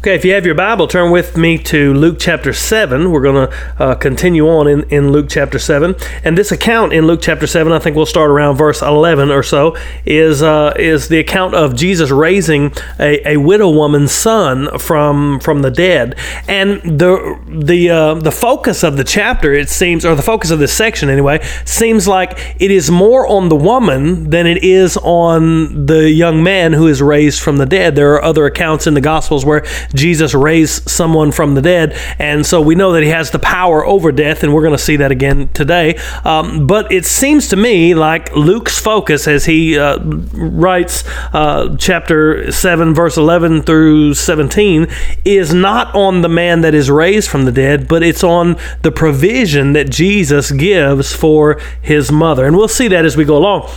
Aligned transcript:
Okay, 0.00 0.14
if 0.14 0.24
you 0.24 0.32
have 0.32 0.46
your 0.46 0.54
Bible, 0.54 0.86
turn 0.86 1.10
with 1.10 1.36
me 1.36 1.58
to 1.58 1.92
Luke 1.92 2.16
chapter 2.18 2.54
7. 2.54 3.10
We're 3.10 3.20
going 3.20 3.50
to 3.50 3.56
uh, 3.78 3.94
continue 3.96 4.48
on 4.48 4.66
in, 4.66 4.84
in 4.84 5.12
Luke 5.12 5.26
chapter 5.28 5.58
7. 5.58 5.94
And 6.24 6.38
this 6.38 6.50
account 6.50 6.94
in 6.94 7.06
Luke 7.06 7.20
chapter 7.20 7.46
7, 7.46 7.70
I 7.70 7.78
think 7.80 7.96
we'll 7.96 8.06
start 8.06 8.30
around 8.30 8.56
verse 8.56 8.80
11 8.80 9.30
or 9.30 9.42
so, 9.42 9.76
is, 10.06 10.42
uh, 10.42 10.72
is 10.78 11.08
the 11.08 11.18
account 11.18 11.54
of 11.54 11.76
Jesus 11.76 12.10
raising 12.10 12.72
a, 12.98 13.32
a 13.32 13.36
widow 13.36 13.68
woman's 13.68 14.10
son 14.10 14.78
from, 14.78 15.38
from 15.40 15.60
the 15.60 15.70
dead. 15.70 16.18
And 16.48 16.80
the, 16.80 17.38
the, 17.46 17.90
uh, 17.90 18.14
the 18.14 18.32
focus 18.32 18.82
of 18.82 18.96
the 18.96 19.04
chapter, 19.04 19.52
it 19.52 19.68
seems, 19.68 20.06
or 20.06 20.14
the 20.14 20.22
focus 20.22 20.50
of 20.50 20.60
this 20.60 20.72
section 20.72 21.10
anyway, 21.10 21.46
seems 21.66 22.08
like 22.08 22.56
it 22.58 22.70
is 22.70 22.90
more 22.90 23.26
on 23.26 23.50
the 23.50 23.56
woman 23.56 24.30
than 24.30 24.46
it 24.46 24.64
is 24.64 24.96
on 24.96 25.84
the 25.84 26.10
young 26.10 26.42
man 26.42 26.72
who 26.72 26.86
is 26.86 27.02
raised 27.02 27.42
from 27.42 27.58
the 27.58 27.66
dead. 27.66 27.96
There 27.96 28.14
are 28.14 28.24
other 28.24 28.46
accounts 28.46 28.86
in 28.86 28.94
the 28.94 29.02
Gospels 29.02 29.44
where 29.44 29.62
Jesus 29.94 30.34
raised 30.34 30.88
someone 30.88 31.32
from 31.32 31.54
the 31.54 31.62
dead. 31.62 31.92
And 32.18 32.44
so 32.44 32.60
we 32.60 32.74
know 32.74 32.92
that 32.92 33.02
he 33.02 33.08
has 33.10 33.30
the 33.30 33.38
power 33.38 33.84
over 33.84 34.12
death, 34.12 34.42
and 34.42 34.54
we're 34.54 34.62
going 34.62 34.76
to 34.76 34.78
see 34.78 34.96
that 34.96 35.10
again 35.10 35.48
today. 35.48 35.96
Um, 36.24 36.66
but 36.66 36.90
it 36.92 37.06
seems 37.06 37.48
to 37.48 37.56
me 37.56 37.94
like 37.94 38.34
Luke's 38.34 38.78
focus 38.78 39.26
as 39.26 39.44
he 39.44 39.78
uh, 39.78 39.98
writes 40.00 41.04
uh, 41.32 41.76
chapter 41.78 42.50
7, 42.50 42.94
verse 42.94 43.16
11 43.16 43.62
through 43.62 44.14
17, 44.14 44.86
is 45.24 45.52
not 45.52 45.94
on 45.94 46.22
the 46.22 46.28
man 46.28 46.60
that 46.62 46.74
is 46.74 46.90
raised 46.90 47.28
from 47.28 47.44
the 47.44 47.52
dead, 47.52 47.88
but 47.88 48.02
it's 48.02 48.24
on 48.24 48.56
the 48.82 48.92
provision 48.92 49.72
that 49.72 49.90
Jesus 49.90 50.50
gives 50.50 51.14
for 51.14 51.60
his 51.82 52.10
mother. 52.10 52.46
And 52.46 52.56
we'll 52.56 52.68
see 52.68 52.88
that 52.88 53.04
as 53.04 53.16
we 53.16 53.24
go 53.24 53.36
along. 53.36 53.70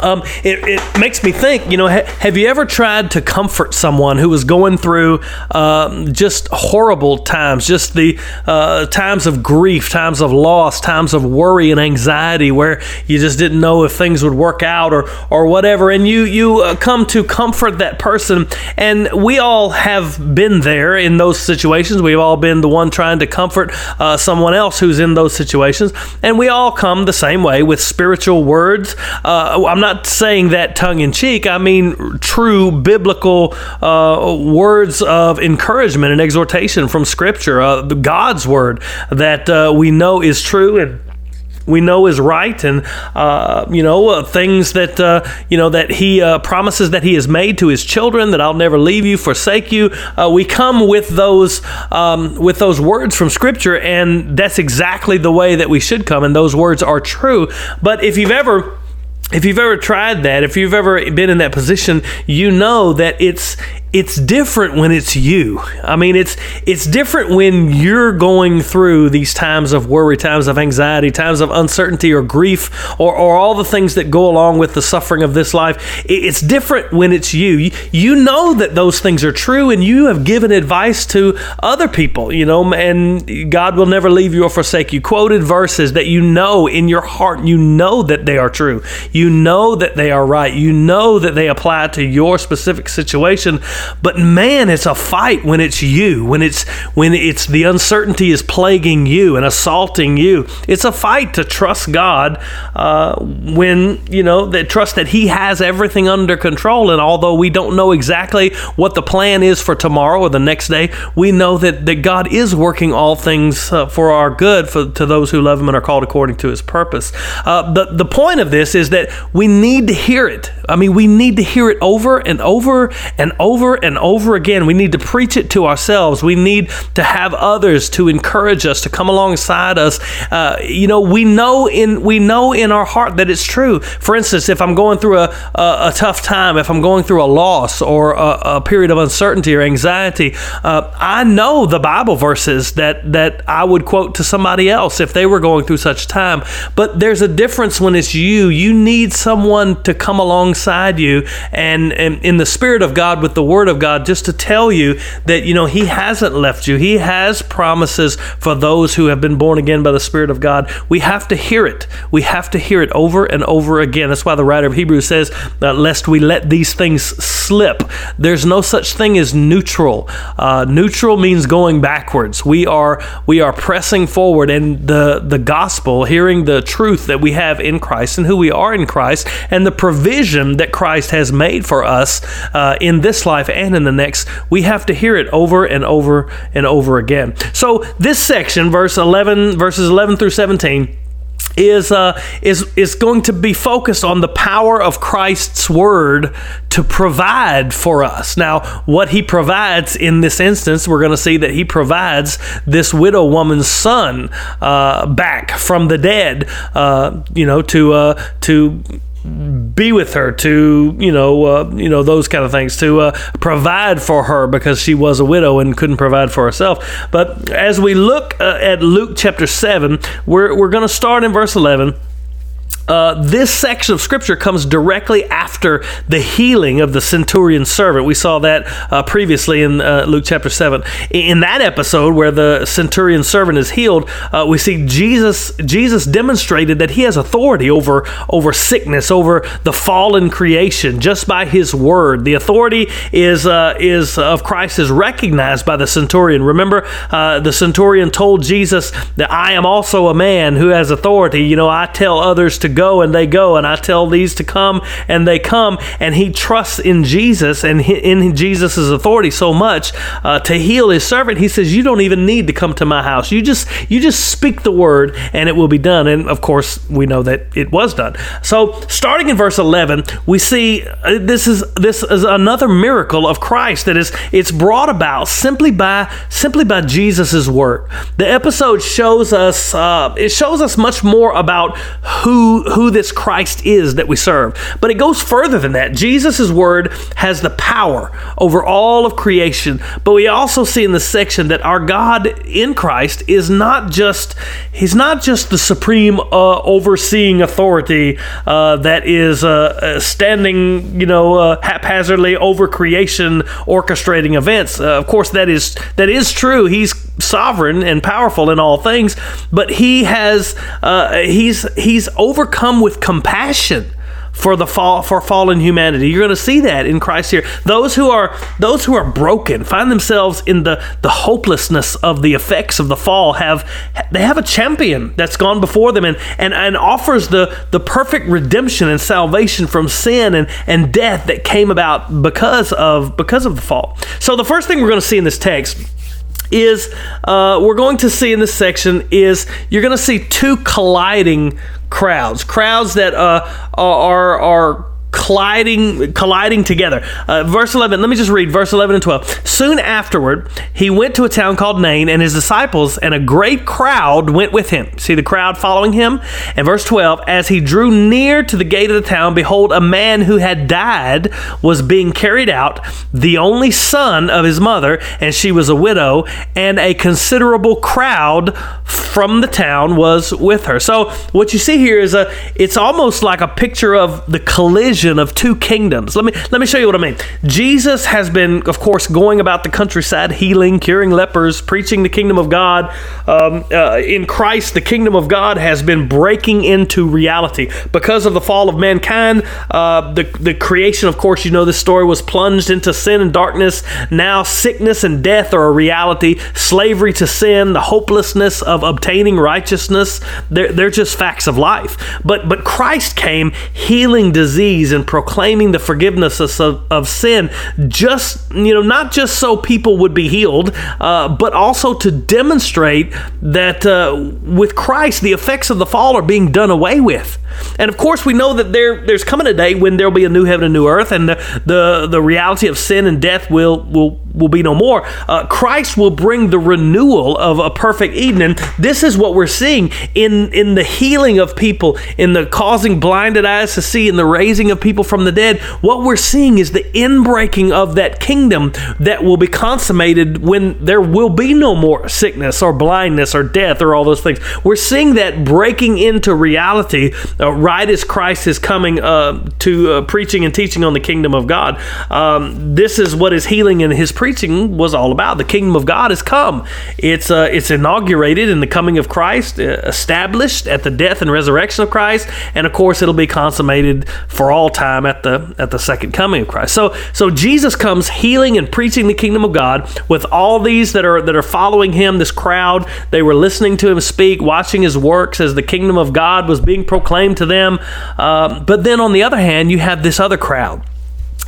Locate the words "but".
57.80-58.02, 94.02-94.18, 146.74-146.98, 217.10-217.50, 284.80-284.90, 290.04-290.12, 309.52-309.70, 402.22-402.50, 402.50-402.64, 411.28-411.52, 478.60-478.84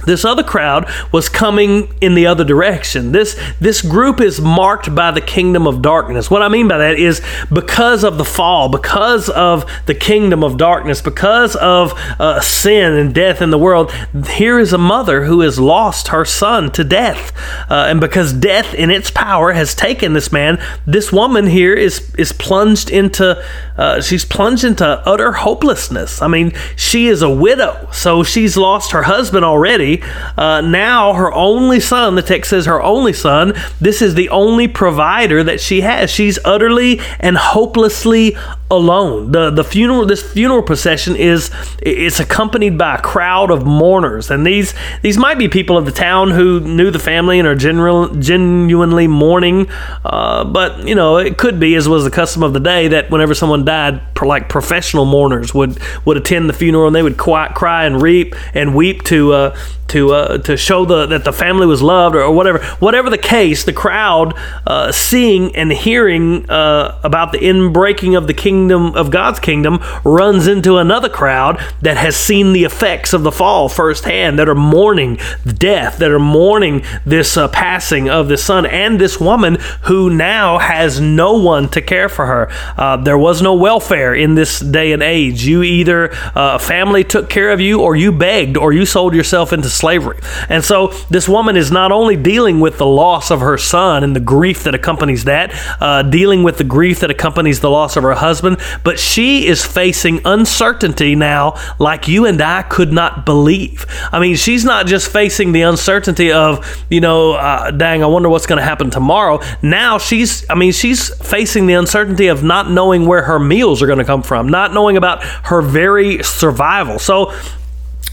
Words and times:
this 0.06 0.24
other 0.24 0.42
crowd 0.42 0.90
was 1.12 1.28
coming 1.28 1.94
in 2.00 2.14
the 2.14 2.26
other 2.26 2.44
direction. 2.44 3.12
This 3.12 3.38
this 3.60 3.82
group 3.82 4.20
is 4.20 4.40
marked 4.40 4.94
by 4.94 5.10
the 5.10 5.20
kingdom 5.20 5.66
of 5.66 5.82
darkness. 5.82 6.30
What 6.30 6.42
I 6.42 6.48
mean 6.48 6.68
by 6.68 6.78
that 6.78 6.98
is 6.98 7.22
because 7.52 8.04
of 8.04 8.18
the 8.18 8.24
fall, 8.24 8.68
because 8.68 9.28
of 9.28 9.64
the 9.86 9.94
kingdom 9.94 10.42
of 10.42 10.56
darkness, 10.56 11.00
because 11.00 11.56
of 11.56 11.92
uh, 12.18 12.40
sin 12.40 12.94
and 12.94 13.14
death 13.14 13.40
in 13.40 13.50
the 13.50 13.58
world. 13.58 13.92
Here 14.30 14.58
is 14.58 14.72
a 14.72 14.78
mother 14.78 15.24
who 15.24 15.40
has 15.40 15.58
lost 15.58 16.08
her 16.08 16.24
son 16.24 16.70
to 16.72 16.84
death, 16.84 17.32
uh, 17.70 17.86
and 17.88 18.00
because 18.00 18.32
death 18.32 18.74
in 18.74 18.90
its 18.90 19.10
power 19.10 19.52
has 19.52 19.74
taken 19.74 20.12
this 20.12 20.32
man, 20.32 20.62
this 20.86 21.12
woman 21.12 21.46
here 21.46 21.74
is 21.74 22.14
is 22.16 22.32
plunged 22.32 22.90
into 22.90 23.42
uh, 23.76 24.00
she's 24.00 24.24
plunged 24.24 24.64
into 24.64 24.86
utter 24.86 25.32
hopelessness. 25.32 26.20
I 26.22 26.28
mean, 26.28 26.52
she 26.76 27.08
is 27.08 27.22
a 27.22 27.30
widow, 27.30 27.88
so 27.92 28.22
she's 28.22 28.56
lost 28.56 28.92
her 28.92 29.02
husband 29.02 29.44
already 29.44 29.91
uh, 30.36 30.60
now, 30.60 31.12
her 31.14 31.32
only 31.32 31.80
son, 31.80 32.14
the 32.14 32.22
text 32.22 32.50
says 32.50 32.66
her 32.66 32.80
only 32.80 33.12
son, 33.12 33.52
this 33.80 34.00
is 34.00 34.14
the 34.14 34.28
only 34.28 34.68
provider 34.68 35.42
that 35.42 35.60
she 35.60 35.80
has. 35.80 36.10
She's 36.10 36.38
utterly 36.44 37.00
and 37.18 37.36
hopelessly 37.36 38.36
alone. 38.72 39.30
The 39.30 39.50
the 39.50 39.62
funeral 39.62 40.06
this 40.06 40.22
funeral 40.22 40.62
procession 40.62 41.14
is 41.14 41.50
it's 41.80 42.18
accompanied 42.18 42.78
by 42.78 42.96
a 42.96 43.00
crowd 43.00 43.50
of 43.50 43.64
mourners, 43.66 44.30
and 44.30 44.46
these 44.46 44.74
these 45.02 45.18
might 45.18 45.38
be 45.38 45.48
people 45.48 45.76
of 45.76 45.84
the 45.84 45.92
town 45.92 46.30
who 46.30 46.60
knew 46.60 46.90
the 46.90 46.98
family 46.98 47.38
and 47.38 47.46
are 47.46 47.54
general, 47.54 48.08
genuinely 48.14 49.06
mourning. 49.06 49.68
Uh, 50.04 50.44
but 50.44 50.86
you 50.88 50.94
know, 50.94 51.18
it 51.18 51.36
could 51.36 51.60
be, 51.60 51.74
as 51.74 51.88
was 51.88 52.04
the 52.04 52.10
custom 52.10 52.42
of 52.42 52.54
the 52.54 52.60
day, 52.60 52.88
that 52.88 53.10
whenever 53.10 53.34
someone 53.34 53.64
died, 53.64 54.00
like 54.22 54.48
professional 54.48 55.04
mourners 55.04 55.52
would 55.52 55.78
would 56.04 56.16
attend 56.16 56.48
the 56.48 56.54
funeral 56.54 56.86
and 56.86 56.96
they 56.96 57.02
would 57.02 57.18
cry, 57.18 57.48
cry 57.48 57.84
and 57.84 58.00
reap 58.00 58.34
and 58.54 58.74
weep 58.74 59.02
to 59.02 59.32
uh, 59.32 59.56
to 59.88 60.12
uh, 60.14 60.38
to 60.38 60.56
show 60.56 60.84
the 60.84 61.06
that 61.06 61.24
the 61.24 61.32
family 61.32 61.66
was 61.66 61.82
loved 61.82 62.16
or, 62.16 62.22
or 62.22 62.32
whatever. 62.32 62.58
Whatever 62.78 63.10
the 63.10 63.18
case, 63.18 63.64
the 63.64 63.72
crowd 63.72 64.34
uh, 64.66 64.90
seeing 64.92 65.54
and 65.54 65.70
hearing 65.72 66.48
uh, 66.48 66.98
about 67.02 67.32
the 67.32 67.38
inbreaking 67.38 68.16
of 68.16 68.26
the 68.26 68.34
kingdom 68.34 68.61
of 68.70 69.10
God's 69.10 69.40
kingdom 69.40 69.80
runs 70.04 70.46
into 70.46 70.76
another 70.76 71.08
crowd 71.08 71.60
that 71.80 71.96
has 71.96 72.16
seen 72.16 72.52
the 72.52 72.64
effects 72.64 73.12
of 73.12 73.22
the 73.22 73.32
fall 73.32 73.68
firsthand, 73.68 74.38
that 74.38 74.48
are 74.48 74.54
mourning 74.54 75.18
death, 75.44 75.98
that 75.98 76.10
are 76.10 76.18
mourning 76.18 76.84
this 77.04 77.36
uh, 77.36 77.48
passing 77.48 78.08
of 78.08 78.28
the 78.28 78.36
son 78.36 78.66
and 78.66 79.00
this 79.00 79.18
woman 79.18 79.56
who 79.84 80.10
now 80.10 80.58
has 80.58 81.00
no 81.00 81.34
one 81.38 81.68
to 81.70 81.80
care 81.80 82.08
for 82.08 82.26
her. 82.26 82.50
Uh, 82.76 82.96
there 82.96 83.18
was 83.18 83.42
no 83.42 83.54
welfare 83.54 84.14
in 84.14 84.34
this 84.34 84.60
day 84.60 84.92
and 84.92 85.02
age. 85.02 85.44
You 85.44 85.62
either 85.62 86.12
uh, 86.14 86.52
a 86.54 86.58
family 86.58 87.04
took 87.04 87.28
care 87.28 87.50
of 87.50 87.60
you, 87.60 87.80
or 87.80 87.96
you 87.96 88.12
begged, 88.12 88.56
or 88.56 88.72
you 88.72 88.84
sold 88.84 89.14
yourself 89.14 89.52
into 89.52 89.68
slavery. 89.68 90.18
And 90.48 90.64
so 90.64 90.88
this 91.10 91.28
woman 91.28 91.56
is 91.56 91.70
not 91.70 91.92
only 91.92 92.16
dealing 92.16 92.60
with 92.60 92.78
the 92.78 92.86
loss 92.86 93.30
of 93.30 93.40
her 93.40 93.58
son 93.58 94.04
and 94.04 94.14
the 94.14 94.20
grief 94.20 94.64
that 94.64 94.74
accompanies 94.74 95.24
that, 95.24 95.52
uh, 95.80 96.02
dealing 96.02 96.42
with 96.42 96.58
the 96.58 96.64
grief 96.64 97.00
that 97.00 97.10
accompanies 97.10 97.60
the 97.60 97.70
loss 97.70 97.96
of 97.96 98.02
her 98.02 98.14
husband, 98.14 98.51
but 98.84 98.98
she 98.98 99.46
is 99.46 99.64
facing 99.64 100.20
uncertainty 100.24 101.14
now 101.14 101.54
like 101.78 102.08
you 102.08 102.26
and 102.26 102.40
I 102.40 102.62
could 102.62 102.92
not 102.92 103.24
believe. 103.26 103.86
I 104.12 104.20
mean, 104.20 104.36
she's 104.36 104.64
not 104.64 104.86
just 104.86 105.10
facing 105.12 105.52
the 105.52 105.62
uncertainty 105.62 106.32
of, 106.32 106.84
you 106.90 107.00
know, 107.00 107.32
uh, 107.32 107.70
dang, 107.70 108.02
I 108.02 108.06
wonder 108.06 108.28
what's 108.28 108.46
going 108.46 108.58
to 108.58 108.64
happen 108.64 108.90
tomorrow. 108.90 109.40
Now 109.62 109.98
she's, 109.98 110.48
I 110.50 110.54
mean, 110.54 110.72
she's 110.72 111.14
facing 111.24 111.66
the 111.66 111.74
uncertainty 111.74 112.28
of 112.28 112.42
not 112.42 112.70
knowing 112.70 113.06
where 113.06 113.22
her 113.22 113.38
meals 113.38 113.82
are 113.82 113.86
going 113.86 113.98
to 113.98 114.04
come 114.04 114.22
from, 114.22 114.48
not 114.48 114.72
knowing 114.72 114.96
about 114.96 115.22
her 115.24 115.62
very 115.62 116.22
survival. 116.22 116.98
So 116.98 117.32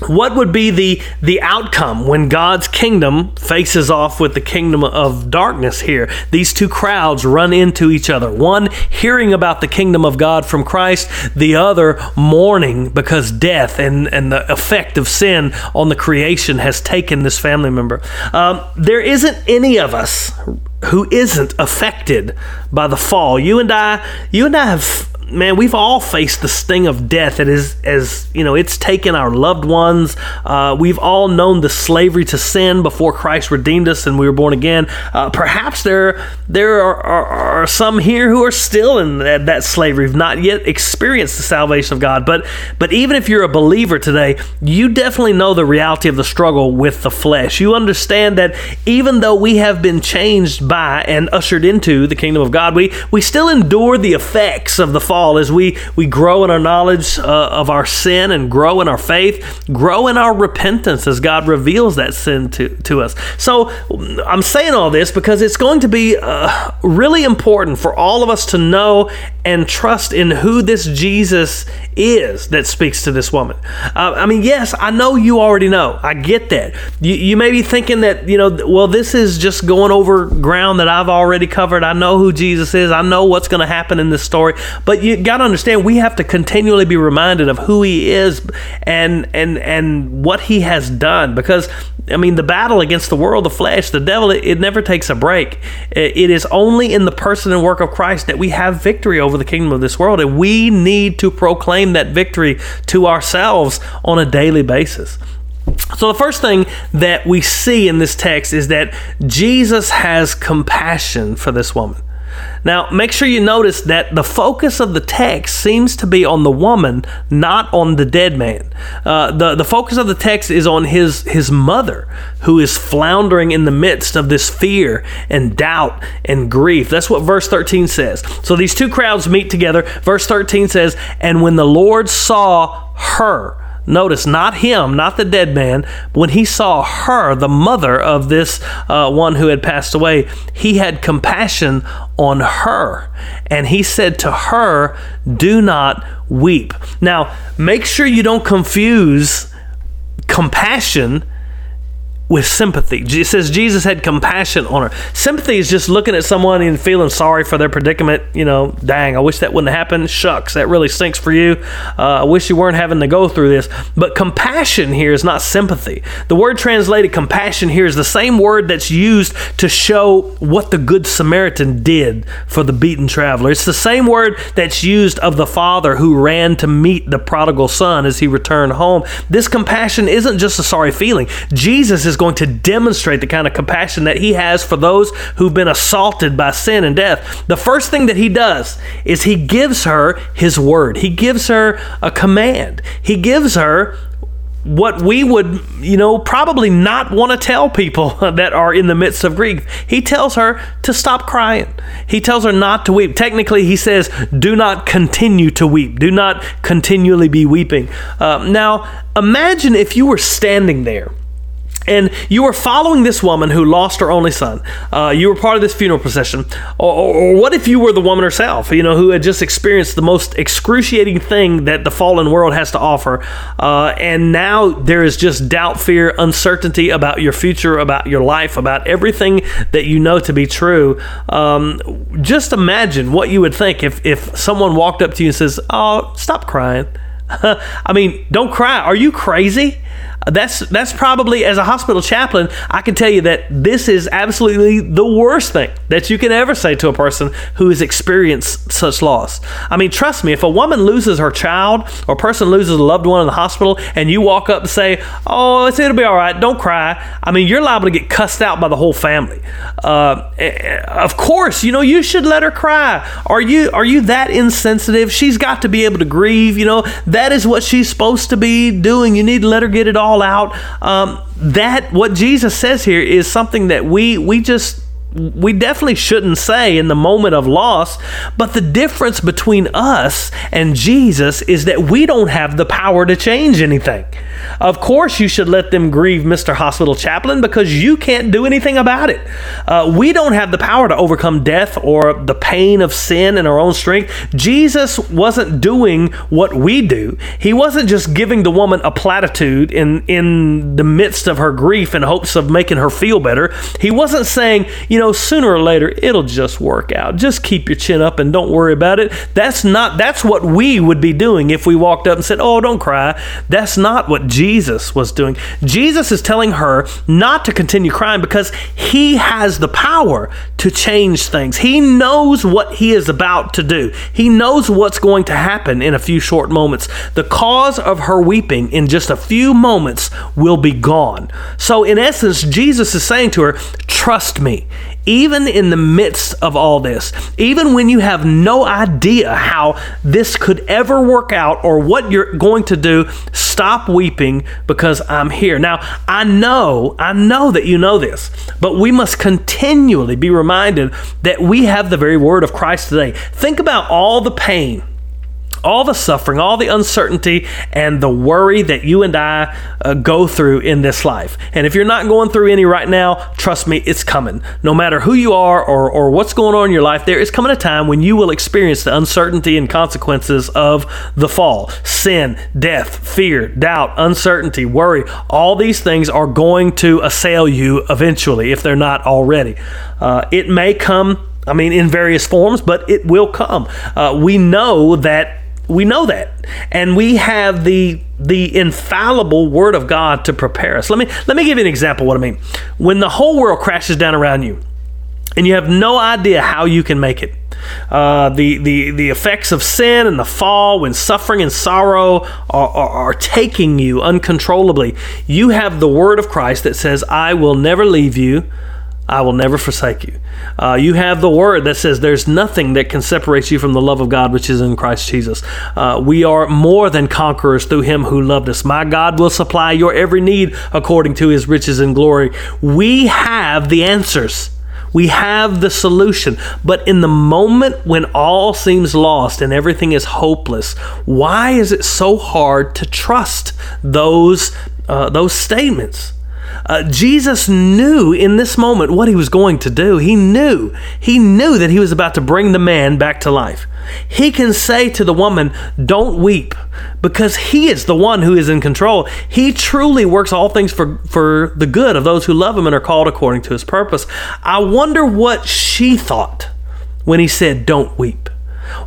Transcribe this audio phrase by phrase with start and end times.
[0.08, 5.29] what would be the the outcome when God's kingdom faces off with the kingdom of
[5.29, 6.10] darkness here?
[6.32, 8.32] These two crowds run into each other.
[8.32, 14.08] One hearing about the kingdom of God from Christ, the other mourning because death and,
[14.13, 18.01] and the effect of sin on the creation has taken this family member.
[18.34, 20.32] Um, there isn't any of us
[20.86, 22.36] who isn't affected
[22.72, 23.38] by the fall.
[23.38, 27.38] You and I, you and I have man, we've all faced the sting of death.
[27.38, 30.15] That is, as you know, it's taken our loved ones.
[30.45, 34.33] Uh, we've all known the slavery to sin before Christ redeemed us and we were
[34.33, 34.88] born again.
[35.13, 39.63] Uh, perhaps there there are, are, are, some here who are still in that, that
[39.63, 42.25] slavery, have not yet experienced the salvation of God.
[42.25, 42.45] But
[42.77, 46.71] but even if you're a believer today, you definitely know the reality of the struggle
[46.75, 47.59] with the flesh.
[47.59, 48.55] You understand that
[48.86, 52.93] even though we have been changed by and ushered into the kingdom of God, we
[53.12, 57.19] we still endure the effects of the fall as we, we grow in our knowledge
[57.19, 61.47] uh, of our sin and grow in our faith, grow in our repentance as God
[61.47, 63.15] reveals that sin to, to us.
[63.38, 63.69] So
[64.25, 68.29] I'm saying all this because it's going to be uh, really important for all of
[68.29, 69.11] us to know
[69.45, 73.57] and trust in who this Jesus is that speaks to this woman.
[73.95, 75.99] Uh, I mean, yes, I know you already know.
[76.01, 76.75] I get that.
[77.01, 80.79] You, you may be thinking that, you know, well, this is just going over ground
[80.79, 81.83] that I've already covered.
[81.83, 82.91] I know who Jesus is.
[82.91, 84.53] I know what's going to happen in this story.
[84.85, 88.46] But you got to understand, we have to continually be reminded of who he is
[88.84, 91.68] and, and, and what he has done because
[92.12, 95.10] I mean, the battle against the world, the flesh, the devil, it, it never takes
[95.10, 95.60] a break.
[95.92, 99.20] It, it is only in the person and work of Christ that we have victory
[99.20, 100.20] over the kingdom of this world.
[100.20, 105.18] And we need to proclaim that victory to ourselves on a daily basis.
[105.98, 108.94] So, the first thing that we see in this text is that
[109.28, 112.01] Jesus has compassion for this woman.
[112.63, 116.43] Now, make sure you notice that the focus of the text seems to be on
[116.43, 118.69] the woman, not on the dead man.
[119.05, 122.08] Uh, the, the focus of the text is on his, his mother,
[122.41, 126.89] who is floundering in the midst of this fear and doubt and grief.
[126.89, 128.22] That's what verse 13 says.
[128.43, 129.84] So these two crowds meet together.
[130.01, 135.55] Verse 13 says, And when the Lord saw her, Notice, not him, not the dead
[135.55, 135.84] man.
[136.13, 140.77] When he saw her, the mother of this uh, one who had passed away, he
[140.77, 141.84] had compassion
[142.15, 143.10] on her.
[143.48, 144.96] And he said to her,
[145.27, 146.75] Do not weep.
[147.01, 149.51] Now, make sure you don't confuse
[150.27, 151.24] compassion
[152.29, 153.03] with sympathy.
[153.05, 154.95] It says Jesus had compassion on her.
[155.15, 158.24] Sympathy is just looking at someone and feeling sorry for their predicament.
[158.36, 160.05] You know, dang, I wish that wouldn't happen.
[160.05, 161.53] Shucks, that really stinks for you.
[161.98, 163.67] Uh, I wish you weren't having to go through this.
[163.98, 166.03] But compassion here is not sympathy.
[166.27, 170.77] The word translated compassion here is the same word that's used to show what the
[170.77, 173.50] Good Samaritan did for the beaten traveler.
[173.50, 177.69] It's the same word that's used of the father who ran to meet the prodigal
[177.69, 179.03] son as he returned home.
[179.31, 181.27] This compassion isn't just a sorry feeling.
[181.51, 185.53] Jesus is going to demonstrate the kind of compassion that he has for those who've
[185.53, 187.47] been assaulted by sin and death.
[187.47, 191.79] The first thing that he does is he gives her his word, he gives her
[192.01, 193.97] a command, he gives her
[194.65, 198.95] what we would, you know, probably not want to tell people that are in the
[198.95, 199.65] midst of grief.
[199.88, 201.73] He tells her to stop crying.
[202.05, 203.15] He tells her not to weep.
[203.15, 205.99] Technically, he says, do not continue to weep.
[205.99, 207.88] Do not continually be weeping.
[208.19, 211.09] Uh, now, imagine if you were standing there
[211.89, 214.62] and you were following this woman who lost her only son.
[214.93, 216.46] Uh, you were part of this funeral procession,
[216.77, 218.72] or, or, or, what if you were the woman herself?
[218.72, 222.72] You know, who had just experienced the most excruciating thing that the fallen world has
[222.72, 223.25] to offer,
[223.58, 228.55] uh, and now there is just doubt, fear, uncertainty about your future, about your life,
[228.55, 229.41] about everything
[229.72, 231.01] that you know to be true.
[231.27, 231.81] Um,
[232.22, 235.60] just imagine what you would think if if someone walked up to you and says,
[235.69, 236.88] "Oh, stop crying."
[237.29, 238.79] I mean, don't cry.
[238.79, 239.77] Are you crazy?
[240.31, 244.79] That's that's probably as a hospital chaplain, I can tell you that this is absolutely
[244.79, 249.01] the worst thing that you can ever say to a person who has experienced such
[249.01, 249.41] loss.
[249.69, 252.83] I mean, trust me, if a woman loses her child or a person loses a
[252.83, 256.15] loved one in the hospital and you walk up and say, "Oh, it'll be all
[256.15, 259.41] right, don't cry," I mean, you're liable to get cussed out by the whole family.
[259.83, 263.07] Uh, eh, of course, you know you should let her cry.
[263.25, 265.12] Are you are you that insensitive?
[265.12, 266.57] She's got to be able to grieve.
[266.57, 269.15] You know that is what she's supposed to be doing.
[269.15, 270.55] You need to let her get it all out.
[270.81, 274.83] Um, that what Jesus says here is something that we we just
[275.13, 277.98] we definitely shouldn't say in the moment of loss,
[278.38, 283.16] but the difference between us and Jesus is that we don't have the power to
[283.16, 284.06] change anything.
[284.60, 286.54] Of course, you should let them grieve Mr.
[286.54, 289.20] Hospital Chaplain because you can't do anything about it.
[289.68, 293.48] Uh, we don't have the power to overcome death or the pain of sin in
[293.48, 294.12] our own strength.
[294.36, 297.18] Jesus wasn't doing what we do.
[297.39, 301.96] He wasn't just giving the woman a platitude in, in the midst of her grief
[301.96, 303.54] in hopes of making her feel better.
[303.80, 307.15] He wasn't saying, you know, sooner or later it'll just work out.
[307.15, 309.12] Just keep your chin up and don't worry about it.
[309.34, 312.62] That's not that's what we would be doing if we walked up and said, "Oh,
[312.62, 315.38] don't cry." That's not what Jesus was doing.
[315.63, 321.27] Jesus is telling her not to continue crying because he has the power to change
[321.27, 321.58] things.
[321.58, 323.91] He knows what he is about to do.
[324.13, 326.88] He knows what's going to happen in a few short moments.
[327.15, 331.32] The cause of her weeping in just a few moments will be gone.
[331.58, 333.53] So in essence, Jesus is saying to her,
[333.88, 334.65] "Trust me
[335.06, 340.38] even in the midst of all this, even when you have no idea how this
[340.38, 345.60] could ever work out or what you're going to do, stop weeping because I'm here.
[345.60, 350.94] Now, I know, I know that you know this, but we must continually be reminded
[351.24, 353.12] that we have the very word of Christ today.
[353.34, 354.84] Think about all the pain
[355.63, 360.28] all the suffering, all the uncertainty, and the worry that you and I uh, go
[360.28, 361.38] through in this life.
[361.54, 364.42] And if you're not going through any right now, trust me, it's coming.
[364.63, 367.32] No matter who you are or, or what's going on in your life, there is
[367.32, 371.69] coming a time when you will experience the uncertainty and consequences of the fall.
[371.84, 378.52] Sin, death, fear, doubt, uncertainty, worry, all these things are going to assail you eventually
[378.52, 379.56] if they're not already.
[380.00, 383.67] Uh, it may come I mean, in various forms, but it will come.
[383.95, 385.38] Uh, we know that
[385.69, 386.45] we know that.
[386.71, 390.89] And we have the the infallible word of God to prepare us.
[390.89, 392.39] Let me let me give you an example what I mean.
[392.77, 394.60] When the whole world crashes down around you
[395.38, 397.34] and you have no idea how you can make it.
[397.89, 402.69] Uh, the, the, the effects of sin and the fall, when suffering and sorrow are,
[402.69, 404.95] are, are taking you uncontrollably,
[405.27, 408.49] you have the word of Christ that says, I will never leave you
[409.10, 410.19] I will never forsake you.
[410.58, 413.82] Uh, you have the word that says there's nothing that can separate you from the
[413.82, 415.41] love of God which is in Christ Jesus.
[415.76, 418.63] Uh, we are more than conquerors through him who loved us.
[418.63, 422.32] My God will supply your every need according to his riches and glory.
[422.62, 424.52] We have the answers.
[424.93, 426.38] We have the solution.
[426.63, 431.84] But in the moment when all seems lost and everything is hopeless, why is it
[431.84, 434.56] so hard to trust those,
[434.88, 436.13] uh, those statements?
[436.65, 439.97] Uh, Jesus knew in this moment what he was going to do.
[439.97, 440.73] He knew.
[440.99, 443.65] He knew that he was about to bring the man back to life.
[444.07, 446.53] He can say to the woman, Don't weep,
[447.01, 449.05] because he is the one who is in control.
[449.27, 452.75] He truly works all things for, for the good of those who love him and
[452.75, 454.05] are called according to his purpose.
[454.43, 456.49] I wonder what she thought
[457.03, 458.29] when he said, Don't weep.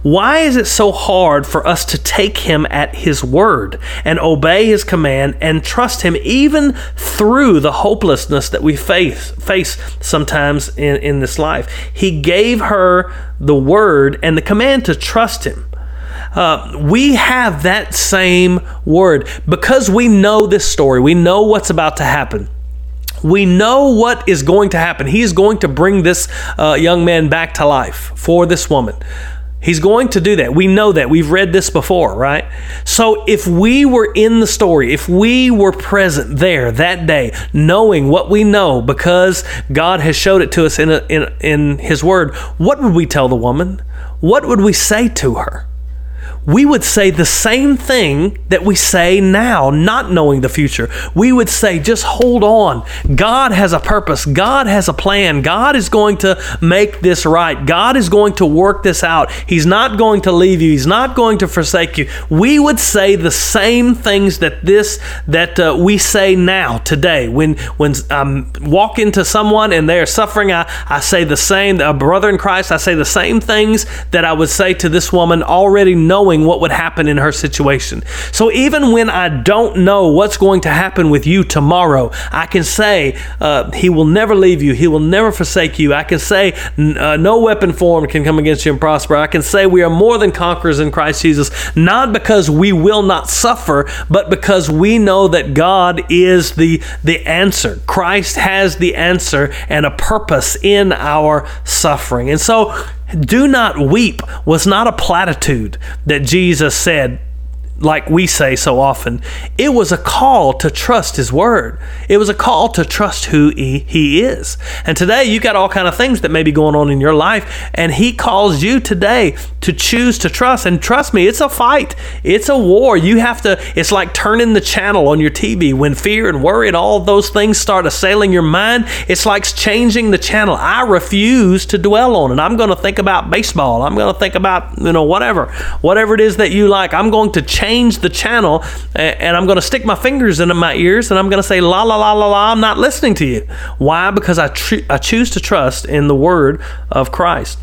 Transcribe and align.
Why 0.02 0.38
is 0.38 0.56
it 0.56 0.66
so 0.66 0.92
hard 0.92 1.46
for 1.46 1.66
us 1.66 1.84
to 1.86 1.98
take 1.98 2.38
him 2.38 2.66
at 2.70 2.94
his 2.94 3.22
word 3.22 3.78
and 4.04 4.18
obey 4.18 4.66
his 4.66 4.84
command 4.84 5.36
and 5.40 5.62
trust 5.62 6.02
him 6.02 6.16
even 6.22 6.72
through 6.96 7.60
the 7.60 7.72
hopelessness 7.72 8.48
that 8.50 8.62
we 8.62 8.76
face, 8.76 9.30
face 9.32 9.76
sometimes 10.00 10.76
in, 10.76 10.96
in 10.96 11.20
this 11.20 11.38
life? 11.38 11.90
He 11.92 12.20
gave 12.20 12.60
her 12.60 13.12
the 13.38 13.54
word 13.54 14.18
and 14.22 14.36
the 14.36 14.42
command 14.42 14.84
to 14.86 14.94
trust 14.94 15.44
him. 15.44 15.66
Uh, 16.34 16.78
we 16.82 17.14
have 17.14 17.62
that 17.64 17.94
same 17.94 18.60
word 18.84 19.28
because 19.48 19.90
we 19.90 20.08
know 20.08 20.46
this 20.46 20.64
story. 20.64 21.00
We 21.00 21.14
know 21.14 21.42
what's 21.42 21.70
about 21.70 21.98
to 21.98 22.04
happen. 22.04 22.48
We 23.22 23.46
know 23.46 23.90
what 23.90 24.28
is 24.28 24.42
going 24.42 24.70
to 24.70 24.78
happen. 24.78 25.06
He 25.06 25.22
is 25.22 25.32
going 25.32 25.58
to 25.58 25.68
bring 25.68 26.02
this 26.02 26.28
uh, 26.58 26.74
young 26.74 27.04
man 27.04 27.28
back 27.28 27.54
to 27.54 27.66
life 27.66 28.12
for 28.16 28.46
this 28.46 28.68
woman. 28.68 28.96
He's 29.62 29.80
going 29.80 30.08
to 30.10 30.20
do 30.20 30.36
that. 30.36 30.54
We 30.54 30.66
know 30.66 30.92
that. 30.92 31.08
We've 31.08 31.30
read 31.30 31.52
this 31.52 31.70
before, 31.70 32.16
right? 32.16 32.44
So 32.84 33.24
if 33.26 33.46
we 33.46 33.84
were 33.84 34.12
in 34.12 34.40
the 34.40 34.46
story, 34.46 34.92
if 34.92 35.08
we 35.08 35.50
were 35.50 35.72
present 35.72 36.38
there 36.38 36.72
that 36.72 37.06
day, 37.06 37.32
knowing 37.52 38.08
what 38.08 38.28
we 38.28 38.42
know 38.42 38.82
because 38.82 39.44
God 39.72 40.00
has 40.00 40.16
showed 40.16 40.42
it 40.42 40.52
to 40.52 40.66
us 40.66 40.78
in, 40.78 40.90
a, 40.90 41.06
in, 41.08 41.32
in 41.40 41.78
His 41.78 42.02
Word, 42.02 42.34
what 42.58 42.82
would 42.82 42.92
we 42.92 43.06
tell 43.06 43.28
the 43.28 43.36
woman? 43.36 43.80
What 44.20 44.46
would 44.46 44.60
we 44.60 44.72
say 44.72 45.08
to 45.08 45.36
her? 45.36 45.66
We 46.44 46.64
would 46.64 46.82
say 46.82 47.10
the 47.10 47.24
same 47.24 47.76
thing 47.76 48.38
that 48.48 48.64
we 48.64 48.74
say 48.74 49.20
now, 49.20 49.70
not 49.70 50.10
knowing 50.10 50.40
the 50.40 50.48
future. 50.48 50.90
We 51.14 51.32
would 51.32 51.48
say, 51.48 51.78
just 51.78 52.02
hold 52.02 52.42
on. 52.42 52.84
God 53.14 53.52
has 53.52 53.72
a 53.72 53.78
purpose. 53.78 54.26
God 54.26 54.66
has 54.66 54.88
a 54.88 54.92
plan. 54.92 55.42
God 55.42 55.76
is 55.76 55.88
going 55.88 56.16
to 56.18 56.40
make 56.60 57.00
this 57.00 57.24
right. 57.24 57.64
God 57.64 57.96
is 57.96 58.08
going 58.08 58.34
to 58.34 58.46
work 58.46 58.82
this 58.82 59.04
out. 59.04 59.30
He's 59.46 59.66
not 59.66 59.98
going 59.98 60.22
to 60.22 60.32
leave 60.32 60.60
you. 60.60 60.72
He's 60.72 60.86
not 60.86 61.14
going 61.14 61.38
to 61.38 61.48
forsake 61.48 61.96
you. 61.96 62.08
We 62.28 62.58
would 62.58 62.80
say 62.80 63.14
the 63.14 63.30
same 63.30 63.94
things 63.94 64.38
that 64.38 64.64
this 64.64 64.98
that 65.28 65.58
uh, 65.60 65.76
we 65.78 65.98
say 65.98 66.34
now 66.34 66.78
today. 66.78 67.28
When 67.28 67.56
when 67.76 67.94
I 68.10 68.20
um, 68.20 68.52
walk 68.60 68.98
into 68.98 69.24
someone 69.24 69.72
and 69.72 69.88
they 69.88 70.00
are 70.00 70.06
suffering, 70.06 70.50
I, 70.50 70.68
I 70.88 71.00
say 71.00 71.24
the 71.24 71.36
same. 71.36 71.80
A 71.80 71.94
brother 71.94 72.28
in 72.28 72.38
Christ, 72.38 72.72
I 72.72 72.78
say 72.78 72.94
the 72.94 73.04
same 73.04 73.40
things 73.40 73.86
that 74.10 74.24
I 74.24 74.32
would 74.32 74.48
say 74.48 74.74
to 74.74 74.88
this 74.88 75.12
woman 75.12 75.42
already 75.42 75.94
knowing 75.94 76.31
what 76.40 76.60
would 76.60 76.72
happen 76.72 77.06
in 77.06 77.18
her 77.18 77.32
situation. 77.32 78.02
So 78.32 78.50
even 78.50 78.92
when 78.92 79.10
I 79.10 79.28
don't 79.28 79.84
know 79.84 80.08
what's 80.08 80.36
going 80.36 80.62
to 80.62 80.70
happen 80.70 81.10
with 81.10 81.26
you 81.26 81.44
tomorrow, 81.44 82.10
I 82.30 82.46
can 82.46 82.64
say, 82.64 83.18
uh, 83.40 83.70
He 83.72 83.88
will 83.88 84.06
never 84.06 84.34
leave 84.34 84.62
you, 84.62 84.72
He 84.72 84.88
will 84.88 85.00
never 85.00 85.30
forsake 85.30 85.78
you. 85.78 85.94
I 85.94 86.04
can 86.04 86.18
say, 86.18 86.52
uh, 86.78 87.16
No 87.16 87.40
weapon 87.40 87.72
formed 87.72 88.08
can 88.10 88.24
come 88.24 88.38
against 88.38 88.64
you 88.64 88.72
and 88.72 88.80
prosper. 88.80 89.16
I 89.16 89.26
can 89.26 89.42
say, 89.42 89.66
We 89.66 89.82
are 89.82 89.90
more 89.90 90.18
than 90.18 90.32
conquerors 90.32 90.80
in 90.80 90.90
Christ 90.90 91.22
Jesus, 91.22 91.50
not 91.76 92.12
because 92.12 92.50
we 92.50 92.72
will 92.72 93.02
not 93.02 93.28
suffer, 93.28 93.88
but 94.08 94.30
because 94.30 94.70
we 94.70 94.98
know 94.98 95.28
that 95.28 95.54
God 95.54 96.02
is 96.10 96.52
the, 96.52 96.82
the 97.04 97.26
answer. 97.26 97.80
Christ 97.86 98.36
has 98.36 98.76
the 98.76 98.94
answer 98.94 99.52
and 99.68 99.86
a 99.86 99.90
purpose 99.90 100.56
in 100.62 100.92
our 100.92 101.46
suffering. 101.64 102.30
And 102.30 102.40
so, 102.40 102.72
do 103.20 103.46
not 103.46 103.78
weep 103.78 104.22
was 104.46 104.66
not 104.66 104.86
a 104.86 104.92
platitude 104.92 105.78
that 106.06 106.20
Jesus 106.22 106.74
said 106.74 107.20
like 107.78 108.08
we 108.08 108.26
say 108.26 108.56
so 108.56 108.78
often. 108.78 109.20
It 109.58 109.70
was 109.70 109.92
a 109.92 109.98
call 109.98 110.52
to 110.54 110.70
trust 110.70 111.16
His 111.16 111.32
Word. 111.32 111.78
It 112.08 112.18
was 112.18 112.28
a 112.28 112.34
call 112.34 112.68
to 112.70 112.84
trust 112.84 113.26
who 113.26 113.52
He, 113.56 113.80
he 113.80 114.22
is. 114.22 114.56
And 114.86 114.96
today 114.96 115.24
you 115.24 115.40
got 115.40 115.56
all 115.56 115.68
kind 115.68 115.88
of 115.88 115.96
things 115.96 116.20
that 116.20 116.30
may 116.30 116.42
be 116.42 116.52
going 116.52 116.76
on 116.76 116.90
in 116.90 117.00
your 117.00 117.14
life, 117.14 117.70
and 117.74 117.92
He 117.92 118.12
calls 118.12 118.62
you 118.62 118.80
today 118.80 119.36
to 119.62 119.72
choose 119.72 120.18
to 120.18 120.28
trust. 120.28 120.66
And 120.66 120.80
trust 120.80 121.12
me, 121.12 121.26
it's 121.26 121.40
a 121.40 121.48
fight. 121.48 121.94
It's 122.22 122.48
a 122.48 122.58
war. 122.58 122.96
You 122.96 123.18
have 123.18 123.42
to. 123.42 123.60
It's 123.76 123.92
like 123.92 124.14
turning 124.14 124.52
the 124.52 124.60
channel 124.60 125.08
on 125.08 125.20
your 125.20 125.30
TV 125.30 125.74
when 125.74 125.94
fear 125.94 126.28
and 126.28 126.42
worry 126.42 126.68
and 126.68 126.76
all 126.76 127.00
those 127.00 127.30
things 127.30 127.58
start 127.58 127.86
assailing 127.86 128.32
your 128.32 128.42
mind. 128.42 128.84
It's 129.08 129.26
like 129.26 129.42
changing 129.44 130.10
the 130.10 130.18
channel. 130.18 130.54
I 130.54 130.82
refuse 130.82 131.66
to 131.66 131.78
dwell 131.78 132.14
on 132.16 132.30
it. 132.30 132.38
I'm 132.38 132.56
going 132.56 132.70
to 132.70 132.76
think 132.76 132.98
about 132.98 133.30
baseball. 133.30 133.82
I'm 133.82 133.96
going 133.96 134.12
to 134.12 134.18
think 134.18 134.34
about 134.34 134.78
you 134.78 134.92
know 134.92 135.02
whatever, 135.02 135.46
whatever 135.80 136.14
it 136.14 136.20
is 136.20 136.36
that 136.36 136.52
you 136.52 136.68
like. 136.68 136.94
I'm 136.94 137.10
going 137.10 137.32
to 137.32 137.42
change 137.42 137.71
change 137.72 138.00
the 138.00 138.08
channel 138.10 138.62
and 138.94 139.34
I'm 139.34 139.46
going 139.46 139.56
to 139.56 139.62
stick 139.62 139.84
my 139.84 139.94
fingers 139.94 140.40
in 140.40 140.54
my 140.54 140.74
ears 140.74 141.10
and 141.10 141.18
I'm 141.18 141.30
going 141.30 141.42
to 141.42 141.48
say, 141.48 141.62
la, 141.62 141.82
la, 141.84 141.96
la, 141.96 142.12
la, 142.12 142.26
la, 142.26 142.52
I'm 142.52 142.60
not 142.60 142.76
listening 142.76 143.14
to 143.14 143.24
you. 143.24 143.40
Why? 143.78 144.10
Because 144.10 144.38
I, 144.38 144.48
tr- 144.48 144.84
I 144.90 144.98
choose 144.98 145.30
to 145.30 145.40
trust 145.40 145.86
in 145.86 146.06
the 146.06 146.14
word 146.14 146.60
of 146.90 147.10
Christ. 147.12 147.58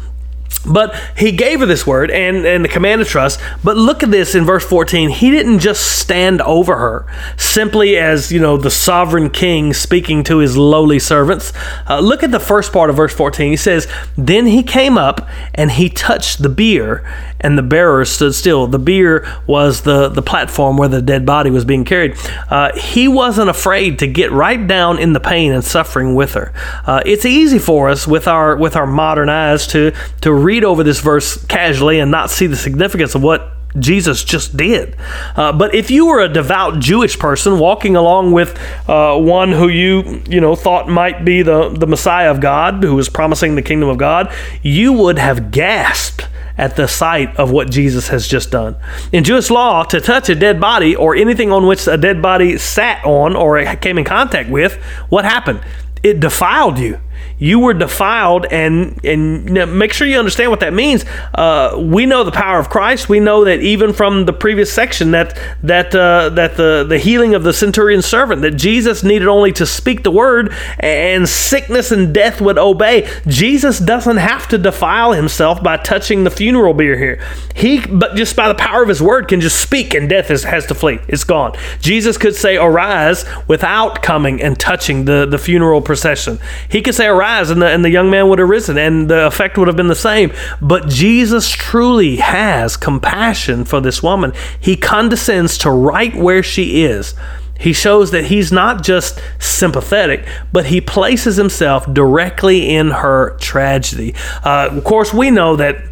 But 0.65 0.93
he 1.17 1.31
gave 1.31 1.61
her 1.61 1.65
this 1.65 1.87
word 1.87 2.11
and, 2.11 2.45
and 2.45 2.65
the 2.65 2.69
command 2.69 3.01
of 3.01 3.07
trust. 3.07 3.39
But 3.63 3.77
look 3.77 4.03
at 4.03 4.11
this 4.11 4.35
in 4.35 4.45
verse 4.45 4.65
14. 4.65 5.09
He 5.09 5.31
didn't 5.31 5.59
just 5.59 5.99
stand 5.99 6.41
over 6.41 6.77
her 6.77 7.05
simply 7.37 7.97
as, 7.97 8.31
you 8.31 8.39
know, 8.39 8.57
the 8.57 8.69
sovereign 8.69 9.29
king 9.29 9.73
speaking 9.73 10.23
to 10.25 10.39
his 10.39 10.57
lowly 10.57 10.99
servants. 10.99 11.53
Uh, 11.87 11.99
look 11.99 12.23
at 12.23 12.31
the 12.31 12.39
first 12.39 12.73
part 12.73 12.89
of 12.89 12.97
verse 12.97 13.13
14. 13.13 13.51
He 13.51 13.57
says, 13.57 13.87
Then 14.17 14.47
he 14.47 14.61
came 14.61 14.97
up 14.97 15.27
and 15.55 15.71
he 15.71 15.89
touched 15.89 16.41
the 16.41 16.49
bier, 16.49 17.05
and 17.39 17.57
the 17.57 17.63
bearers 17.63 18.09
stood 18.09 18.35
still. 18.35 18.67
The 18.67 18.79
bier 18.79 19.25
was 19.47 19.81
the, 19.83 20.09
the 20.09 20.21
platform 20.21 20.75
where 20.77 20.89
the 20.89 21.01
dead 21.01 21.25
body 21.25 21.51
was 21.51 21.63
being 21.63 21.85
carried. 21.85 22.17
Uh, 22.49 22.75
he 22.77 23.07
wasn't 23.07 23.49
afraid 23.49 23.99
to 23.99 24.07
get 24.07 24.31
right 24.31 24.67
down 24.67 24.99
in 24.99 25.13
the 25.13 25.19
pain 25.19 25.53
and 25.53 25.63
suffering 25.63 26.15
with 26.15 26.33
her. 26.33 26.51
Uh, 26.85 27.01
it's 27.05 27.25
easy 27.25 27.59
for 27.59 27.89
us 27.89 28.05
with 28.05 28.27
our 28.27 28.57
with 28.57 28.75
our 28.75 28.87
modern 28.87 29.29
eyes 29.29 29.67
to 29.67 29.93
to 30.21 30.33
read 30.39 30.63
over 30.63 30.83
this 30.83 30.99
verse 30.99 31.43
casually 31.45 31.99
and 31.99 32.11
not 32.11 32.29
see 32.29 32.47
the 32.47 32.55
significance 32.55 33.15
of 33.15 33.23
what 33.23 33.53
Jesus 33.77 34.23
just 34.23 34.57
did. 34.57 34.95
Uh, 35.35 35.53
but 35.53 35.75
if 35.75 35.91
you 35.91 36.07
were 36.07 36.21
a 36.21 36.29
devout 36.29 36.79
Jewish 36.79 37.19
person 37.19 37.59
walking 37.59 37.95
along 37.95 38.31
with 38.31 38.59
uh, 38.89 39.17
one 39.17 39.51
who 39.51 39.67
you 39.67 40.23
you 40.27 40.41
know 40.41 40.55
thought 40.55 40.89
might 40.89 41.23
be 41.23 41.43
the 41.43 41.69
the 41.69 41.85
Messiah 41.85 42.31
of 42.31 42.41
God, 42.41 42.83
who 42.83 42.95
was 42.95 43.09
promising 43.09 43.55
the 43.55 43.61
kingdom 43.61 43.89
of 43.89 43.97
God, 43.97 44.33
you 44.63 44.93
would 44.93 45.19
have 45.19 45.51
gasped 45.51 46.27
at 46.57 46.75
the 46.75 46.87
sight 46.87 47.33
of 47.37 47.51
what 47.51 47.69
Jesus 47.69 48.09
has 48.09 48.27
just 48.27 48.51
done. 48.51 48.75
In 49.13 49.23
Jewish 49.23 49.49
law, 49.49 49.83
to 49.83 50.01
touch 50.01 50.27
a 50.27 50.35
dead 50.35 50.59
body 50.59 50.93
or 50.93 51.15
anything 51.15 51.53
on 51.53 51.65
which 51.65 51.87
a 51.87 51.95
dead 51.95 52.21
body 52.21 52.57
sat 52.57 53.05
on 53.05 53.35
or 53.35 53.63
came 53.77 53.97
in 53.97 54.03
contact 54.03 54.49
with, 54.49 54.73
what 55.07 55.23
happened? 55.23 55.61
It 56.03 56.19
defiled 56.19 56.77
you 56.77 56.99
you 57.39 57.59
were 57.59 57.73
defiled 57.73 58.45
and 58.51 59.03
and 59.03 59.77
make 59.79 59.93
sure 59.93 60.05
you 60.05 60.19
understand 60.19 60.51
what 60.51 60.59
that 60.59 60.73
means. 60.73 61.05
Uh, 61.33 61.75
we 61.79 62.05
know 62.05 62.23
the 62.23 62.31
power 62.31 62.59
of 62.59 62.69
christ. 62.69 63.07
We 63.07 63.19
know 63.21 63.45
that 63.45 63.61
even 63.61 63.93
from 63.93 64.25
the 64.25 64.33
previous 64.33 64.71
section 64.71 65.11
that 65.11 65.39
that 65.63 65.95
uh, 65.95 66.29
that 66.29 66.57
the 66.57 66.85
the 66.87 66.99
healing 66.99 67.33
of 67.33 67.43
the 67.43 67.53
centurion 67.53 68.01
servant 68.01 68.41
that 68.41 68.51
jesus 68.51 69.03
needed 69.03 69.27
only 69.27 69.51
to 69.53 69.65
speak 69.65 70.03
the 70.03 70.11
word 70.11 70.53
and 70.79 71.27
sickness 71.27 71.91
and 71.91 72.13
death 72.13 72.41
would 72.41 72.57
obey. 72.57 73.09
Jesus 73.27 73.79
doesn't 73.79 74.17
have 74.17 74.47
to 74.49 74.57
defile 74.57 75.13
himself 75.13 75.63
by 75.63 75.77
touching 75.77 76.25
the 76.25 76.29
funeral 76.29 76.73
bier 76.73 76.97
here. 76.97 77.25
He 77.55 77.79
but 77.79 78.15
just 78.15 78.35
by 78.35 78.49
the 78.49 78.55
power 78.55 78.83
of 78.83 78.89
his 78.89 79.01
word 79.01 79.29
can 79.29 79.39
just 79.39 79.61
speak 79.61 79.93
and 79.93 80.09
death 80.09 80.29
is, 80.29 80.43
has 80.43 80.65
to 80.67 80.75
flee. 80.75 80.99
It's 81.07 81.23
gone. 81.23 81.55
Jesus 81.79 82.17
could 82.17 82.35
say 82.35 82.57
arise 82.57 83.23
without 83.47 84.03
coming 84.03 84.41
and 84.41 84.59
touching 84.59 85.05
the 85.05 85.25
the 85.25 85.37
funeral 85.37 85.81
procession. 85.81 86.39
He 86.67 86.81
could 86.81 86.95
say 86.95 87.07
arise 87.07 87.28
and 87.29 87.61
the, 87.61 87.67
and 87.67 87.85
the 87.85 87.89
young 87.89 88.09
man 88.09 88.27
would 88.29 88.39
have 88.39 88.49
risen, 88.49 88.77
and 88.77 89.09
the 89.09 89.27
effect 89.27 89.57
would 89.57 89.67
have 89.67 89.77
been 89.77 89.87
the 89.87 89.95
same. 89.95 90.31
But 90.61 90.87
Jesus 90.87 91.49
truly 91.49 92.17
has 92.17 92.75
compassion 92.77 93.65
for 93.65 93.79
this 93.79 94.01
woman. 94.01 94.33
He 94.59 94.75
condescends 94.75 95.57
to 95.59 95.69
right 95.69 96.15
where 96.15 96.43
she 96.43 96.83
is. 96.83 97.13
He 97.59 97.73
shows 97.73 98.11
that 98.11 98.25
he's 98.25 98.51
not 98.51 98.83
just 98.83 99.21
sympathetic, 99.37 100.25
but 100.53 100.67
he 100.67 100.79
places 100.79 101.35
himself 101.35 101.91
directly 101.93 102.73
in 102.73 102.91
her 102.91 103.37
tragedy. 103.39 104.15
Uh, 104.43 104.69
of 104.71 104.83
course, 104.85 105.13
we 105.13 105.29
know 105.29 105.57
that 105.57 105.88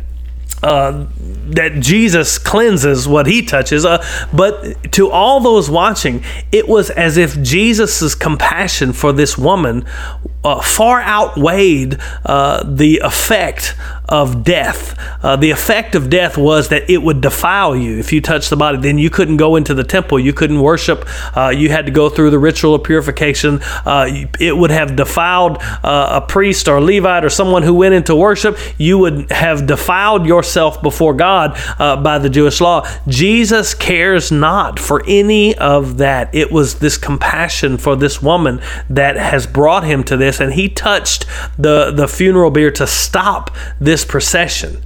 uh, 0.67 1.08
that 1.47 1.75
Jesus 1.80 2.38
cleanses 2.38 3.08
what 3.08 3.25
he 3.25 3.41
touches. 3.41 3.86
Uh, 3.86 4.03
but 4.34 4.91
to 4.91 5.10
all 5.10 5.39
those 5.39 5.69
watching, 5.69 6.23
it 6.51 6.67
was 6.67 6.89
as 6.89 7.15
if 7.15 7.41
Jesus' 7.41 8.13
compassion 8.15 8.91
for 8.91 9.13
this 9.13 9.38
woman 9.38 9.86
uh, 10.43 10.62
far 10.62 11.01
outweighed 11.01 11.97
uh, 12.25 12.63
the 12.63 12.99
effect 12.99 13.75
of 14.10 14.43
death. 14.43 14.97
Uh, 15.23 15.36
the 15.36 15.51
effect 15.51 15.95
of 15.95 16.10
death 16.10 16.38
was 16.38 16.69
that 16.69 16.89
it 16.89 17.01
would 17.01 17.21
defile 17.21 17.75
you 17.75 17.97
if 17.97 18.12
you 18.12 18.19
touched 18.19 18.49
the 18.49 18.58
body. 18.58 18.77
Then 18.77 18.97
you 18.97 19.10
couldn't 19.10 19.38
go 19.38 19.56
into 19.56 19.73
the 19.73 19.84
temple. 19.84 20.19
You 20.19 20.34
couldn't 20.34 20.62
worship. 20.62 21.06
You 21.36 21.69
had 21.69 21.86
to 21.86 21.91
go 21.91 22.10
through 22.10 22.30
the 22.30 22.39
ritual 22.39 22.75
of 22.75 22.84
purification. 22.84 23.60
It 24.39 24.56
would 24.56 24.71
have 24.71 24.95
defiled 24.95 25.58
a 25.84 26.21
priest 26.25 26.69
or 26.69 26.77
a 26.77 26.82
Levite 26.82 27.25
or 27.25 27.30
someone 27.30 27.63
who 27.63 27.73
went 27.73 27.93
into 27.93 28.15
worship. 28.15 28.58
You 28.77 28.97
would 28.99 29.32
have 29.32 29.67
defiled 29.67 30.25
yourself 30.25 30.56
before 30.81 31.13
God 31.13 31.57
uh, 31.79 32.01
by 32.01 32.17
the 32.17 32.29
Jewish 32.29 32.59
law. 32.59 32.87
Jesus 33.07 33.73
cares 33.73 34.31
not 34.31 34.79
for 34.79 35.03
any 35.07 35.57
of 35.57 35.97
that. 35.97 36.33
It 36.33 36.51
was 36.51 36.79
this 36.79 36.97
compassion 36.97 37.77
for 37.77 37.95
this 37.95 38.21
woman 38.21 38.61
that 38.89 39.15
has 39.15 39.45
brought 39.45 39.83
him 39.83 40.03
to 40.05 40.17
this, 40.17 40.39
and 40.39 40.53
he 40.53 40.69
touched 40.69 41.25
the 41.57 41.91
the 41.91 42.07
funeral 42.07 42.51
bier 42.51 42.71
to 42.71 42.87
stop 42.87 43.55
this 43.79 44.03
procession 44.03 44.83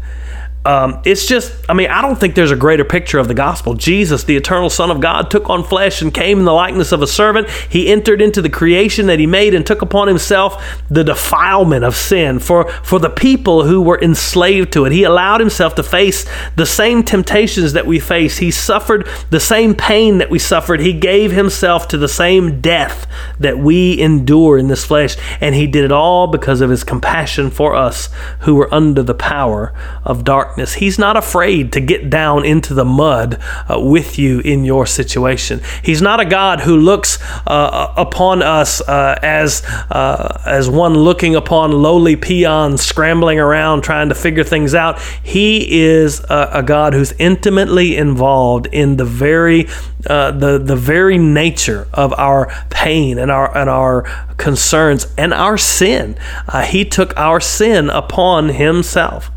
um, 0.63 1.01
it's 1.05 1.25
just, 1.25 1.51
I 1.67 1.73
mean, 1.73 1.89
I 1.89 2.03
don't 2.03 2.19
think 2.19 2.35
there's 2.35 2.51
a 2.51 2.55
greater 2.55 2.85
picture 2.85 3.17
of 3.17 3.27
the 3.27 3.33
gospel. 3.33 3.73
Jesus, 3.73 4.25
the 4.25 4.37
eternal 4.37 4.69
Son 4.69 4.91
of 4.91 5.01
God, 5.01 5.31
took 5.31 5.49
on 5.49 5.63
flesh 5.63 6.03
and 6.03 6.13
came 6.13 6.37
in 6.37 6.45
the 6.45 6.53
likeness 6.53 6.91
of 6.91 7.01
a 7.01 7.07
servant. 7.07 7.49
He 7.49 7.87
entered 7.87 8.21
into 8.21 8.43
the 8.43 8.49
creation 8.49 9.07
that 9.07 9.17
he 9.17 9.25
made 9.25 9.55
and 9.55 9.65
took 9.65 9.81
upon 9.81 10.07
himself 10.07 10.83
the 10.87 11.03
defilement 11.03 11.83
of 11.83 11.95
sin 11.95 12.37
for, 12.37 12.69
for 12.83 12.99
the 12.99 13.09
people 13.09 13.65
who 13.65 13.81
were 13.81 13.99
enslaved 13.99 14.71
to 14.73 14.85
it. 14.85 14.91
He 14.91 15.03
allowed 15.03 15.39
himself 15.39 15.73
to 15.75 15.83
face 15.83 16.29
the 16.55 16.67
same 16.67 17.01
temptations 17.01 17.73
that 17.73 17.87
we 17.87 17.99
face. 17.99 18.37
He 18.37 18.51
suffered 18.51 19.07
the 19.31 19.39
same 19.39 19.73
pain 19.73 20.19
that 20.19 20.29
we 20.29 20.37
suffered. 20.37 20.79
He 20.79 20.93
gave 20.93 21.31
himself 21.31 21.87
to 21.87 21.97
the 21.97 22.07
same 22.07 22.61
death 22.61 23.07
that 23.39 23.57
we 23.57 23.99
endure 23.99 24.59
in 24.59 24.67
this 24.67 24.85
flesh. 24.85 25.17
And 25.41 25.55
he 25.55 25.65
did 25.65 25.85
it 25.85 25.91
all 25.91 26.27
because 26.27 26.61
of 26.61 26.69
his 26.69 26.83
compassion 26.83 27.49
for 27.49 27.75
us 27.75 28.09
who 28.41 28.53
were 28.53 28.71
under 28.71 29.01
the 29.01 29.15
power 29.15 29.73
of 30.03 30.23
darkness 30.23 30.50
darkness, 30.51 30.73
He's 30.73 30.99
not 30.99 31.15
afraid 31.15 31.71
to 31.73 31.79
get 31.79 32.09
down 32.09 32.43
into 32.43 32.73
the 32.73 32.83
mud 32.83 33.39
uh, 33.69 33.79
with 33.79 34.19
you 34.19 34.39
in 34.41 34.65
your 34.65 34.85
situation. 34.85 35.61
He's 35.81 36.01
not 36.01 36.19
a 36.19 36.25
God 36.25 36.61
who 36.61 36.75
looks 36.75 37.19
uh, 37.47 37.93
upon 37.95 38.41
us 38.41 38.81
uh, 38.81 39.17
as 39.21 39.63
uh, 39.89 40.41
as 40.45 40.69
one 40.69 40.95
looking 40.95 41.35
upon 41.35 41.71
lowly 41.71 42.15
peons 42.15 42.81
scrambling 42.81 43.39
around 43.39 43.83
trying 43.83 44.09
to 44.09 44.15
figure 44.15 44.43
things 44.43 44.75
out. 44.75 44.99
He 45.23 45.81
is 45.83 46.19
a, 46.29 46.49
a 46.53 46.63
God 46.63 46.93
who's 46.93 47.13
intimately 47.13 47.95
involved 47.95 48.67
in 48.67 48.97
the 48.97 49.05
very 49.05 49.67
uh, 50.05 50.31
the 50.31 50.57
the 50.57 50.75
very 50.75 51.17
nature 51.17 51.87
of 51.93 52.13
our 52.13 52.51
pain 52.69 53.17
and 53.17 53.31
our 53.31 53.55
and 53.57 53.69
our 53.69 54.03
concerns 54.37 55.07
and 55.17 55.33
our 55.33 55.57
sin. 55.57 56.17
Uh, 56.47 56.63
he 56.63 56.83
took 56.83 57.15
our 57.15 57.39
sin 57.39 57.89
upon 57.89 58.49
himself. 58.49 59.31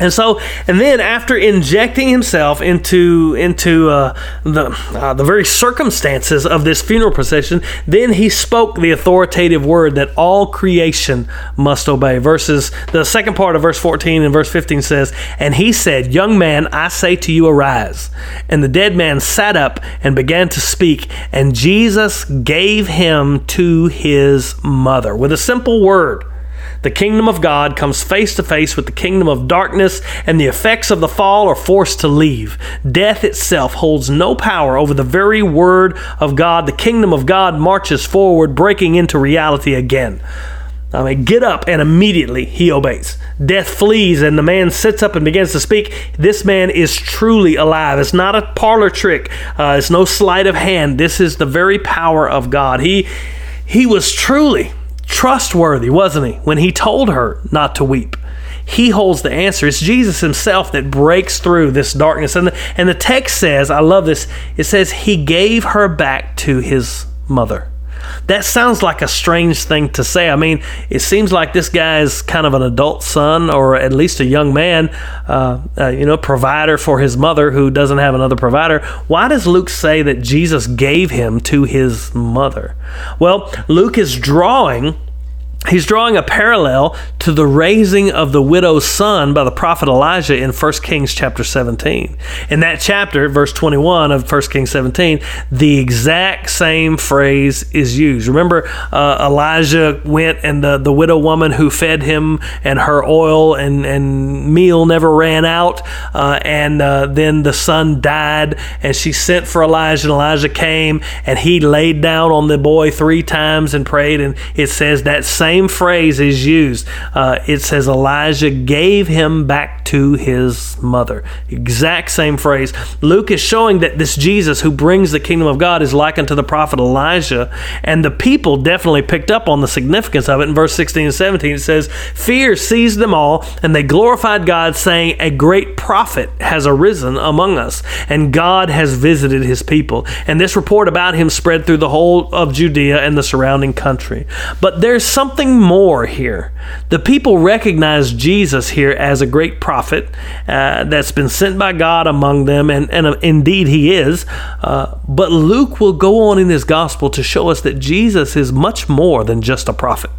And 0.00 0.12
so, 0.12 0.40
and 0.66 0.80
then 0.80 0.98
after 0.98 1.36
injecting 1.36 2.08
himself 2.08 2.62
into 2.62 3.34
into 3.38 3.90
uh, 3.90 4.18
the 4.42 4.70
uh, 4.94 5.14
the 5.14 5.24
very 5.24 5.44
circumstances 5.44 6.46
of 6.46 6.64
this 6.64 6.80
funeral 6.80 7.12
procession, 7.12 7.60
then 7.86 8.14
he 8.14 8.28
spoke 8.28 8.76
the 8.76 8.90
authoritative 8.90 9.64
word 9.64 9.94
that 9.96 10.08
all 10.16 10.46
creation 10.46 11.28
must 11.56 11.88
obey. 11.88 12.18
Verses 12.18 12.72
the 12.92 13.04
second 13.04 13.34
part 13.36 13.56
of 13.56 13.62
verse 13.62 13.78
fourteen 13.78 14.22
and 14.22 14.32
verse 14.32 14.50
fifteen 14.50 14.82
says, 14.82 15.12
"And 15.38 15.54
he 15.54 15.72
said, 15.72 16.14
Young 16.14 16.38
man, 16.38 16.66
I 16.68 16.88
say 16.88 17.14
to 17.16 17.32
you, 17.32 17.46
arise." 17.46 18.10
And 18.48 18.64
the 18.64 18.68
dead 18.68 18.96
man 18.96 19.20
sat 19.20 19.56
up 19.56 19.80
and 20.02 20.16
began 20.16 20.48
to 20.50 20.60
speak, 20.60 21.08
and 21.30 21.54
Jesus 21.54 22.24
gave 22.24 22.88
him 22.88 23.44
to 23.46 23.86
his 23.86 24.54
mother 24.64 25.14
with 25.14 25.30
a 25.32 25.36
simple 25.36 25.82
word. 25.82 26.24
The 26.82 26.90
kingdom 26.90 27.28
of 27.28 27.42
God 27.42 27.76
comes 27.76 28.02
face 28.02 28.34
to 28.36 28.42
face 28.42 28.74
with 28.74 28.86
the 28.86 28.92
kingdom 28.92 29.28
of 29.28 29.46
darkness, 29.46 30.00
and 30.26 30.40
the 30.40 30.46
effects 30.46 30.90
of 30.90 31.00
the 31.00 31.08
fall 31.08 31.48
are 31.48 31.54
forced 31.54 32.00
to 32.00 32.08
leave. 32.08 32.56
Death 32.90 33.22
itself 33.22 33.74
holds 33.74 34.08
no 34.08 34.34
power 34.34 34.78
over 34.78 34.94
the 34.94 35.02
very 35.02 35.42
word 35.42 35.98
of 36.18 36.36
God. 36.36 36.66
The 36.66 36.72
kingdom 36.72 37.12
of 37.12 37.26
God 37.26 37.58
marches 37.58 38.06
forward, 38.06 38.54
breaking 38.54 38.94
into 38.94 39.18
reality 39.18 39.74
again. 39.74 40.20
I 40.92 41.04
mean, 41.04 41.24
get 41.24 41.44
up, 41.44 41.66
and 41.68 41.80
immediately 41.80 42.46
he 42.46 42.72
obeys. 42.72 43.16
Death 43.44 43.68
flees, 43.68 44.22
and 44.22 44.36
the 44.36 44.42
man 44.42 44.70
sits 44.70 45.02
up 45.02 45.14
and 45.14 45.24
begins 45.24 45.52
to 45.52 45.60
speak. 45.60 46.12
This 46.18 46.44
man 46.44 46.70
is 46.70 46.96
truly 46.96 47.54
alive. 47.54 47.98
It's 47.98 48.14
not 48.14 48.34
a 48.34 48.50
parlor 48.56 48.90
trick. 48.90 49.30
Uh, 49.56 49.76
it's 49.78 49.90
no 49.90 50.04
sleight 50.04 50.48
of 50.48 50.56
hand. 50.56 50.98
This 50.98 51.20
is 51.20 51.36
the 51.36 51.46
very 51.46 51.78
power 51.78 52.28
of 52.28 52.50
God. 52.50 52.80
He 52.80 53.06
he 53.64 53.86
was 53.86 54.10
truly 54.10 54.72
trustworthy, 55.10 55.90
wasn't 55.90 56.26
he, 56.26 56.32
when 56.44 56.56
he 56.56 56.72
told 56.72 57.10
her 57.10 57.40
not 57.50 57.74
to 57.74 57.84
weep? 57.84 58.16
He 58.64 58.90
holds 58.90 59.22
the 59.22 59.32
answer. 59.32 59.66
It's 59.66 59.80
Jesus 59.80 60.20
himself 60.20 60.70
that 60.72 60.90
breaks 60.90 61.40
through 61.40 61.72
this 61.72 61.92
darkness. 61.92 62.36
And 62.36 62.46
the, 62.46 62.56
and 62.76 62.88
the 62.88 62.94
text 62.94 63.38
says, 63.38 63.70
I 63.70 63.80
love 63.80 64.06
this, 64.06 64.28
it 64.56 64.64
says, 64.64 64.92
He 64.92 65.22
gave 65.24 65.64
her 65.64 65.88
back 65.88 66.36
to 66.38 66.60
his 66.60 67.06
mother. 67.28 67.69
That 68.26 68.44
sounds 68.44 68.82
like 68.82 69.02
a 69.02 69.08
strange 69.08 69.64
thing 69.64 69.90
to 69.90 70.04
say. 70.04 70.30
I 70.30 70.36
mean, 70.36 70.62
it 70.88 71.00
seems 71.00 71.32
like 71.32 71.52
this 71.52 71.68
guy 71.68 72.00
is 72.00 72.22
kind 72.22 72.46
of 72.46 72.54
an 72.54 72.62
adult 72.62 73.02
son, 73.02 73.50
or 73.50 73.76
at 73.76 73.92
least 73.92 74.20
a 74.20 74.24
young 74.24 74.54
man, 74.54 74.88
uh, 75.28 75.66
uh, 75.78 75.88
you 75.88 76.06
know, 76.06 76.16
provider 76.16 76.78
for 76.78 77.00
his 77.00 77.16
mother 77.16 77.50
who 77.50 77.70
doesn't 77.70 77.98
have 77.98 78.14
another 78.14 78.36
provider. 78.36 78.80
Why 79.06 79.28
does 79.28 79.46
Luke 79.46 79.68
say 79.68 80.02
that 80.02 80.22
Jesus 80.22 80.66
gave 80.66 81.10
him 81.10 81.40
to 81.40 81.64
his 81.64 82.14
mother? 82.14 82.76
Well, 83.18 83.52
Luke 83.68 83.98
is 83.98 84.18
drawing 84.18 84.96
he's 85.68 85.84
drawing 85.84 86.16
a 86.16 86.22
parallel 86.22 86.96
to 87.18 87.32
the 87.32 87.46
raising 87.46 88.10
of 88.10 88.32
the 88.32 88.42
widow's 88.42 88.86
son 88.86 89.34
by 89.34 89.44
the 89.44 89.50
prophet 89.50 89.88
Elijah 89.88 90.36
in 90.36 90.52
1 90.52 90.72
Kings 90.82 91.14
chapter 91.14 91.44
17. 91.44 92.16
In 92.48 92.60
that 92.60 92.80
chapter, 92.80 93.28
verse 93.28 93.52
21 93.52 94.10
of 94.10 94.30
1 94.30 94.42
Kings 94.50 94.70
17, 94.70 95.20
the 95.52 95.78
exact 95.78 96.48
same 96.48 96.96
phrase 96.96 97.70
is 97.74 97.98
used. 97.98 98.26
Remember, 98.26 98.66
uh, 98.90 99.26
Elijah 99.28 100.00
went 100.04 100.38
and 100.42 100.64
the, 100.64 100.78
the 100.78 100.92
widow 100.92 101.18
woman 101.18 101.52
who 101.52 101.68
fed 101.68 102.02
him 102.02 102.40
and 102.64 102.78
her 102.78 103.04
oil 103.04 103.54
and, 103.54 103.84
and 103.84 104.52
meal 104.52 104.86
never 104.86 105.14
ran 105.14 105.44
out. 105.44 105.82
Uh, 106.14 106.40
and 106.42 106.80
uh, 106.80 107.06
then 107.06 107.42
the 107.42 107.52
son 107.52 108.00
died, 108.00 108.58
and 108.82 108.96
she 108.96 109.12
sent 109.12 109.46
for 109.46 109.62
Elijah, 109.62 110.06
and 110.06 110.12
Elijah 110.12 110.48
came, 110.48 111.02
and 111.26 111.38
he 111.38 111.60
laid 111.60 112.00
down 112.00 112.32
on 112.32 112.48
the 112.48 112.56
boy 112.56 112.90
three 112.90 113.22
times 113.22 113.74
and 113.74 113.84
prayed. 113.84 114.20
And 114.20 114.36
it 114.54 114.68
says 114.68 115.02
that 115.02 115.24
same 115.26 115.49
same 115.50 115.66
phrase 115.66 116.20
is 116.20 116.46
used. 116.46 116.86
Uh, 117.12 117.40
it 117.48 117.58
says 117.58 117.88
Elijah 117.88 118.50
gave 118.50 119.08
him 119.08 119.48
back 119.48 119.84
to 119.86 120.14
his 120.14 120.80
mother. 120.80 121.24
Exact 121.48 122.12
same 122.12 122.36
phrase. 122.36 122.72
Luke 123.00 123.32
is 123.32 123.40
showing 123.40 123.80
that 123.80 123.98
this 123.98 124.14
Jesus 124.14 124.60
who 124.60 124.70
brings 124.70 125.10
the 125.10 125.18
kingdom 125.18 125.48
of 125.48 125.58
God 125.58 125.82
is 125.82 125.92
likened 125.92 126.28
to 126.28 126.36
the 126.36 126.44
prophet 126.44 126.78
Elijah, 126.78 127.52
and 127.82 128.04
the 128.04 128.12
people 128.12 128.58
definitely 128.58 129.02
picked 129.02 129.32
up 129.32 129.48
on 129.48 129.60
the 129.60 129.66
significance 129.66 130.28
of 130.28 130.40
it. 130.40 130.48
In 130.48 130.54
verse 130.54 130.72
16 130.74 131.06
and 131.06 131.14
17, 131.14 131.56
it 131.56 131.58
says, 131.58 131.88
Fear 132.14 132.54
seized 132.54 133.00
them 133.00 133.12
all, 133.12 133.44
and 133.60 133.74
they 133.74 133.82
glorified 133.82 134.46
God, 134.46 134.76
saying, 134.76 135.16
A 135.18 135.30
great 135.30 135.76
prophet 135.76 136.30
has 136.40 136.64
arisen 136.64 137.16
among 137.16 137.58
us, 137.58 137.82
and 138.08 138.32
God 138.32 138.70
has 138.70 138.94
visited 138.94 139.42
his 139.42 139.64
people. 139.64 140.06
And 140.28 140.40
this 140.40 140.54
report 140.54 140.86
about 140.86 141.14
him 141.14 141.28
spread 141.28 141.66
through 141.66 141.78
the 141.78 141.88
whole 141.88 142.32
of 142.32 142.52
Judea 142.52 143.00
and 143.00 143.18
the 143.18 143.24
surrounding 143.24 143.72
country. 143.72 144.28
But 144.60 144.80
there's 144.80 145.04
something 145.04 145.39
something 145.40 145.58
more 145.58 146.04
here. 146.04 146.52
The 146.90 146.98
people 146.98 147.38
recognize 147.38 148.12
Jesus 148.12 148.68
here 148.68 148.90
as 148.90 149.22
a 149.22 149.26
great 149.26 149.58
prophet 149.58 150.06
uh, 150.46 150.84
that's 150.84 151.12
been 151.12 151.30
sent 151.30 151.58
by 151.58 151.72
God 151.72 152.06
among 152.06 152.44
them, 152.44 152.68
and, 152.68 152.90
and 152.90 153.06
uh, 153.06 153.12
indeed 153.22 153.66
he 153.66 153.94
is. 153.94 154.26
Uh, 154.60 154.98
but 155.08 155.32
Luke 155.32 155.80
will 155.80 155.94
go 155.94 156.28
on 156.28 156.38
in 156.38 156.50
his 156.50 156.64
gospel 156.64 157.08
to 157.10 157.22
show 157.22 157.48
us 157.48 157.62
that 157.62 157.78
Jesus 157.78 158.36
is 158.36 158.52
much 158.52 158.86
more 158.86 159.24
than 159.24 159.40
just 159.40 159.66
a 159.66 159.72
prophet. 159.72 160.10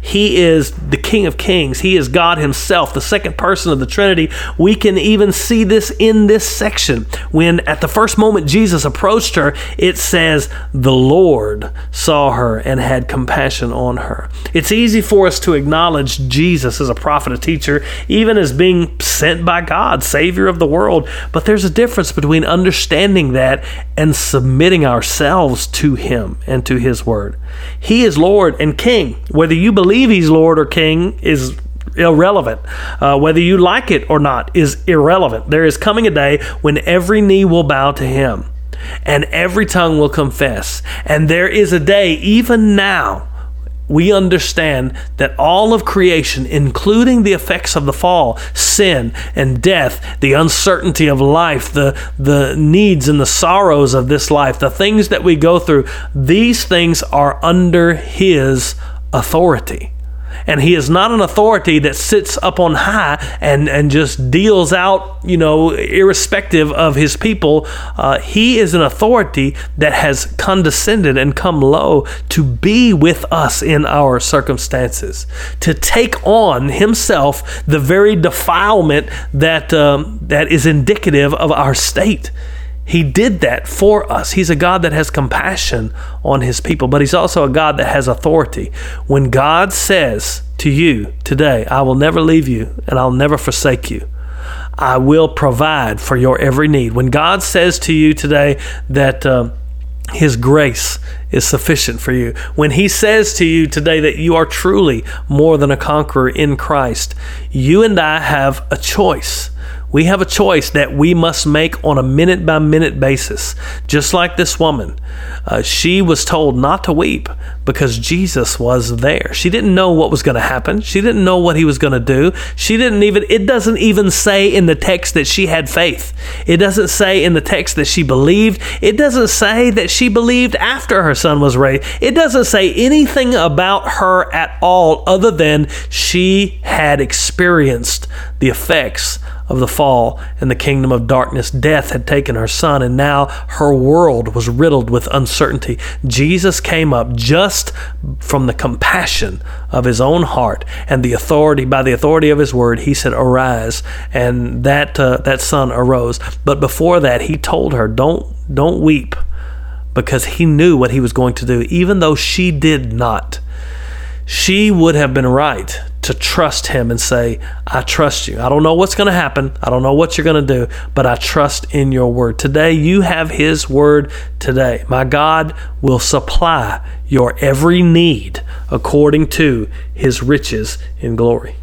He 0.00 0.36
is 0.36 0.72
the 0.72 0.96
King 0.96 1.26
of 1.26 1.36
Kings. 1.36 1.80
He 1.80 1.96
is 1.96 2.08
God 2.08 2.38
Himself, 2.38 2.94
the 2.94 3.00
second 3.00 3.36
person 3.36 3.72
of 3.72 3.78
the 3.78 3.86
Trinity. 3.86 4.30
We 4.58 4.74
can 4.74 4.98
even 4.98 5.32
see 5.32 5.64
this 5.64 5.92
in 5.98 6.26
this 6.26 6.48
section. 6.48 7.06
When 7.30 7.60
at 7.60 7.80
the 7.80 7.88
first 7.88 8.18
moment 8.18 8.48
Jesus 8.48 8.84
approached 8.84 9.34
her, 9.36 9.54
it 9.78 9.98
says, 9.98 10.48
The 10.72 10.92
Lord 10.92 11.72
saw 11.90 12.32
her 12.32 12.58
and 12.58 12.80
had 12.80 13.08
compassion 13.08 13.72
on 13.72 13.98
her. 13.98 14.28
It's 14.54 14.72
easy 14.72 15.00
for 15.00 15.26
us 15.26 15.40
to 15.40 15.54
acknowledge 15.54 16.28
Jesus 16.28 16.80
as 16.80 16.88
a 16.88 16.94
prophet, 16.94 17.32
a 17.32 17.38
teacher, 17.38 17.84
even 18.08 18.38
as 18.38 18.52
being 18.52 18.98
sent 19.00 19.44
by 19.44 19.60
God, 19.60 20.02
Savior 20.02 20.46
of 20.46 20.58
the 20.58 20.66
world. 20.66 21.08
But 21.32 21.44
there's 21.44 21.64
a 21.64 21.70
difference 21.70 22.12
between 22.12 22.44
understanding 22.44 23.32
that 23.32 23.64
and 23.96 24.14
submitting 24.14 24.84
ourselves 24.84 25.66
to 25.68 25.94
Him 25.94 26.38
and 26.46 26.64
to 26.66 26.76
His 26.76 27.06
Word. 27.06 27.36
He 27.78 28.04
is 28.04 28.18
Lord 28.18 28.60
and 28.60 28.76
King, 28.76 29.14
whether 29.30 29.54
you 29.54 29.72
believe 29.72 30.10
he's 30.10 30.30
Lord 30.30 30.58
or 30.58 30.66
King 30.66 31.18
is 31.20 31.58
irrelevant. 31.96 32.60
Uh, 33.00 33.18
whether 33.18 33.40
you 33.40 33.58
like 33.58 33.90
it 33.90 34.08
or 34.08 34.18
not 34.18 34.54
is 34.56 34.82
irrelevant. 34.84 35.50
There 35.50 35.64
is 35.64 35.76
coming 35.76 36.06
a 36.06 36.10
day 36.10 36.42
when 36.60 36.78
every 36.78 37.20
knee 37.20 37.44
will 37.44 37.64
bow 37.64 37.92
to 37.92 38.04
him 38.04 38.46
and 39.04 39.24
every 39.24 39.66
tongue 39.66 39.98
will 39.98 40.08
confess. 40.08 40.82
And 41.04 41.28
there 41.28 41.48
is 41.48 41.72
a 41.72 41.80
day, 41.80 42.14
even 42.14 42.74
now, 42.76 43.28
we 43.88 44.12
understand 44.12 44.96
that 45.16 45.38
all 45.38 45.74
of 45.74 45.84
creation, 45.84 46.46
including 46.46 47.22
the 47.22 47.32
effects 47.32 47.76
of 47.76 47.84
the 47.84 47.92
fall, 47.92 48.38
sin 48.54 49.12
and 49.34 49.60
death, 49.62 50.20
the 50.20 50.32
uncertainty 50.32 51.08
of 51.08 51.20
life, 51.20 51.72
the, 51.72 51.98
the 52.18 52.54
needs 52.56 53.08
and 53.08 53.20
the 53.20 53.26
sorrows 53.26 53.94
of 53.94 54.08
this 54.08 54.30
life, 54.30 54.58
the 54.58 54.70
things 54.70 55.08
that 55.08 55.24
we 55.24 55.36
go 55.36 55.58
through, 55.58 55.86
these 56.14 56.64
things 56.64 57.02
are 57.02 57.44
under 57.44 57.94
His 57.94 58.74
authority. 59.12 59.92
And 60.46 60.60
he 60.60 60.74
is 60.74 60.90
not 60.90 61.10
an 61.10 61.20
authority 61.20 61.78
that 61.80 61.96
sits 61.96 62.38
up 62.42 62.58
on 62.58 62.74
high 62.74 63.18
and, 63.40 63.68
and 63.68 63.90
just 63.90 64.30
deals 64.30 64.72
out, 64.72 65.18
you 65.24 65.36
know, 65.36 65.70
irrespective 65.70 66.72
of 66.72 66.96
his 66.96 67.16
people. 67.16 67.66
Uh, 67.96 68.18
he 68.18 68.58
is 68.58 68.74
an 68.74 68.82
authority 68.82 69.56
that 69.78 69.92
has 69.92 70.26
condescended 70.38 71.16
and 71.16 71.36
come 71.36 71.60
low 71.60 72.06
to 72.30 72.44
be 72.44 72.92
with 72.92 73.24
us 73.30 73.62
in 73.62 73.86
our 73.86 74.18
circumstances, 74.20 75.26
to 75.60 75.74
take 75.74 76.24
on 76.26 76.70
himself 76.70 77.64
the 77.66 77.78
very 77.78 78.16
defilement 78.16 79.08
that, 79.32 79.72
um, 79.72 80.18
that 80.22 80.50
is 80.50 80.66
indicative 80.66 81.34
of 81.34 81.52
our 81.52 81.74
state. 81.74 82.30
He 82.92 83.02
did 83.02 83.40
that 83.40 83.66
for 83.66 84.10
us. 84.12 84.32
He's 84.32 84.50
a 84.50 84.54
God 84.54 84.82
that 84.82 84.92
has 84.92 85.08
compassion 85.08 85.94
on 86.22 86.42
his 86.42 86.60
people, 86.60 86.88
but 86.88 87.00
he's 87.00 87.14
also 87.14 87.42
a 87.44 87.48
God 87.48 87.78
that 87.78 87.86
has 87.86 88.06
authority. 88.06 88.70
When 89.06 89.30
God 89.30 89.72
says 89.72 90.42
to 90.58 90.68
you 90.68 91.14
today, 91.24 91.64
I 91.64 91.80
will 91.80 91.94
never 91.94 92.20
leave 92.20 92.48
you 92.48 92.74
and 92.86 92.98
I'll 92.98 93.10
never 93.10 93.38
forsake 93.38 93.90
you. 93.90 94.06
I 94.74 94.98
will 94.98 95.30
provide 95.30 96.02
for 96.02 96.18
your 96.18 96.38
every 96.38 96.68
need. 96.68 96.92
When 96.92 97.06
God 97.06 97.42
says 97.42 97.78
to 97.78 97.94
you 97.94 98.12
today 98.12 98.60
that 98.90 99.24
uh, 99.24 99.52
his 100.12 100.36
grace 100.36 100.98
is 101.30 101.46
sufficient 101.46 101.98
for 101.98 102.12
you. 102.12 102.34
When 102.56 102.72
He 102.72 102.88
says 102.88 103.32
to 103.34 103.46
you 103.46 103.66
today 103.66 104.00
that 104.00 104.18
you 104.18 104.34
are 104.34 104.44
truly 104.44 105.02
more 105.30 105.56
than 105.56 105.70
a 105.70 105.78
conqueror 105.78 106.28
in 106.28 106.58
Christ, 106.58 107.14
you 107.50 107.82
and 107.82 107.98
I 107.98 108.20
have 108.20 108.66
a 108.70 108.76
choice. 108.76 109.48
We 109.92 110.04
have 110.04 110.22
a 110.22 110.24
choice 110.24 110.70
that 110.70 110.94
we 110.94 111.12
must 111.12 111.46
make 111.46 111.82
on 111.84 111.98
a 111.98 112.02
minute 112.02 112.46
by 112.46 112.58
minute 112.58 112.98
basis. 112.98 113.54
Just 113.86 114.14
like 114.14 114.36
this 114.36 114.58
woman, 114.58 114.98
uh, 115.46 115.60
she 115.60 116.00
was 116.00 116.24
told 116.24 116.56
not 116.56 116.84
to 116.84 116.94
weep 116.94 117.28
because 117.66 117.98
Jesus 117.98 118.58
was 118.58 118.96
there. 118.96 119.34
She 119.34 119.50
didn't 119.50 119.74
know 119.74 119.92
what 119.92 120.10
was 120.10 120.22
going 120.22 120.36
to 120.36 120.40
happen. 120.40 120.80
She 120.80 121.02
didn't 121.02 121.24
know 121.24 121.38
what 121.38 121.56
he 121.56 121.66
was 121.66 121.76
going 121.76 121.92
to 121.92 122.00
do. 122.00 122.32
She 122.56 122.78
didn't 122.78 123.02
even, 123.02 123.24
it 123.28 123.46
doesn't 123.46 123.76
even 123.78 124.10
say 124.10 124.48
in 124.48 124.64
the 124.64 124.74
text 124.74 125.12
that 125.12 125.26
she 125.26 125.46
had 125.46 125.68
faith. 125.68 126.14
It 126.46 126.56
doesn't 126.56 126.88
say 126.88 127.22
in 127.22 127.34
the 127.34 127.42
text 127.42 127.76
that 127.76 127.84
she 127.84 128.02
believed. 128.02 128.62
It 128.80 128.96
doesn't 128.96 129.28
say 129.28 129.70
that 129.70 129.90
she 129.90 130.08
believed 130.08 130.56
after 130.56 131.02
her 131.02 131.14
son 131.14 131.40
was 131.40 131.56
raised. 131.56 131.84
It 132.00 132.14
doesn't 132.14 132.46
say 132.46 132.72
anything 132.72 133.34
about 133.34 133.86
her 133.88 134.32
at 134.32 134.56
all 134.62 135.04
other 135.06 135.30
than 135.30 135.68
she 135.90 136.60
had 136.62 136.98
experienced 136.98 138.08
the 138.38 138.48
effects 138.48 139.18
of 139.52 139.60
the 139.60 139.68
fall 139.68 140.18
and 140.40 140.50
the 140.50 140.56
kingdom 140.56 140.90
of 140.90 141.06
darkness. 141.06 141.50
Death 141.50 141.90
had 141.90 142.06
taken 142.06 142.34
her 142.34 142.48
son, 142.48 142.82
and 142.82 142.96
now 142.96 143.26
her 143.26 143.74
world 143.74 144.34
was 144.34 144.48
riddled 144.48 144.88
with 144.88 145.06
uncertainty. 145.12 145.78
Jesus 146.06 146.58
came 146.58 146.94
up 146.94 147.14
just 147.14 147.70
from 148.18 148.46
the 148.46 148.54
compassion 148.54 149.42
of 149.70 149.84
his 149.84 150.00
own 150.00 150.22
heart 150.22 150.64
and 150.88 151.04
the 151.04 151.12
authority, 151.12 151.66
by 151.66 151.82
the 151.82 151.92
authority 151.92 152.30
of 152.30 152.38
his 152.38 152.54
word, 152.54 152.80
he 152.80 152.94
said, 152.94 153.12
Arise. 153.12 153.82
And 154.12 154.64
that, 154.64 154.98
uh, 154.98 155.18
that 155.18 155.42
son 155.42 155.70
arose. 155.70 156.18
But 156.46 156.58
before 156.58 156.98
that, 157.00 157.22
he 157.22 157.36
told 157.36 157.74
her, 157.74 157.86
Don't, 157.86 158.26
don't 158.52 158.80
weep 158.80 159.14
because 159.92 160.24
he 160.24 160.46
knew 160.46 160.78
what 160.78 160.92
he 160.92 161.00
was 161.00 161.12
going 161.12 161.34
to 161.34 161.46
do, 161.46 161.60
even 161.68 162.00
though 162.00 162.14
she 162.14 162.50
did 162.50 162.94
not. 162.94 163.38
She 164.24 164.70
would 164.70 164.94
have 164.94 165.12
been 165.12 165.26
right 165.26 165.78
to 166.02 166.14
trust 166.14 166.66
him 166.66 166.90
and 166.90 167.00
say, 167.00 167.40
I 167.66 167.82
trust 167.82 168.28
you. 168.28 168.40
I 168.40 168.48
don't 168.48 168.62
know 168.62 168.74
what's 168.74 168.94
going 168.94 169.06
to 169.06 169.12
happen. 169.12 169.52
I 169.62 169.70
don't 169.70 169.82
know 169.82 169.94
what 169.94 170.18
you're 170.18 170.24
going 170.24 170.46
to 170.46 170.66
do, 170.66 170.72
but 170.94 171.06
I 171.06 171.16
trust 171.16 171.72
in 171.74 171.92
your 171.92 172.12
word. 172.12 172.38
Today, 172.38 172.72
you 172.72 173.02
have 173.02 173.30
his 173.30 173.70
word 173.70 174.12
today. 174.38 174.84
My 174.88 175.04
God 175.04 175.54
will 175.80 176.00
supply 176.00 176.84
your 177.06 177.36
every 177.38 177.82
need 177.82 178.42
according 178.70 179.28
to 179.28 179.68
his 179.94 180.22
riches 180.22 180.78
in 180.98 181.14
glory. 181.14 181.56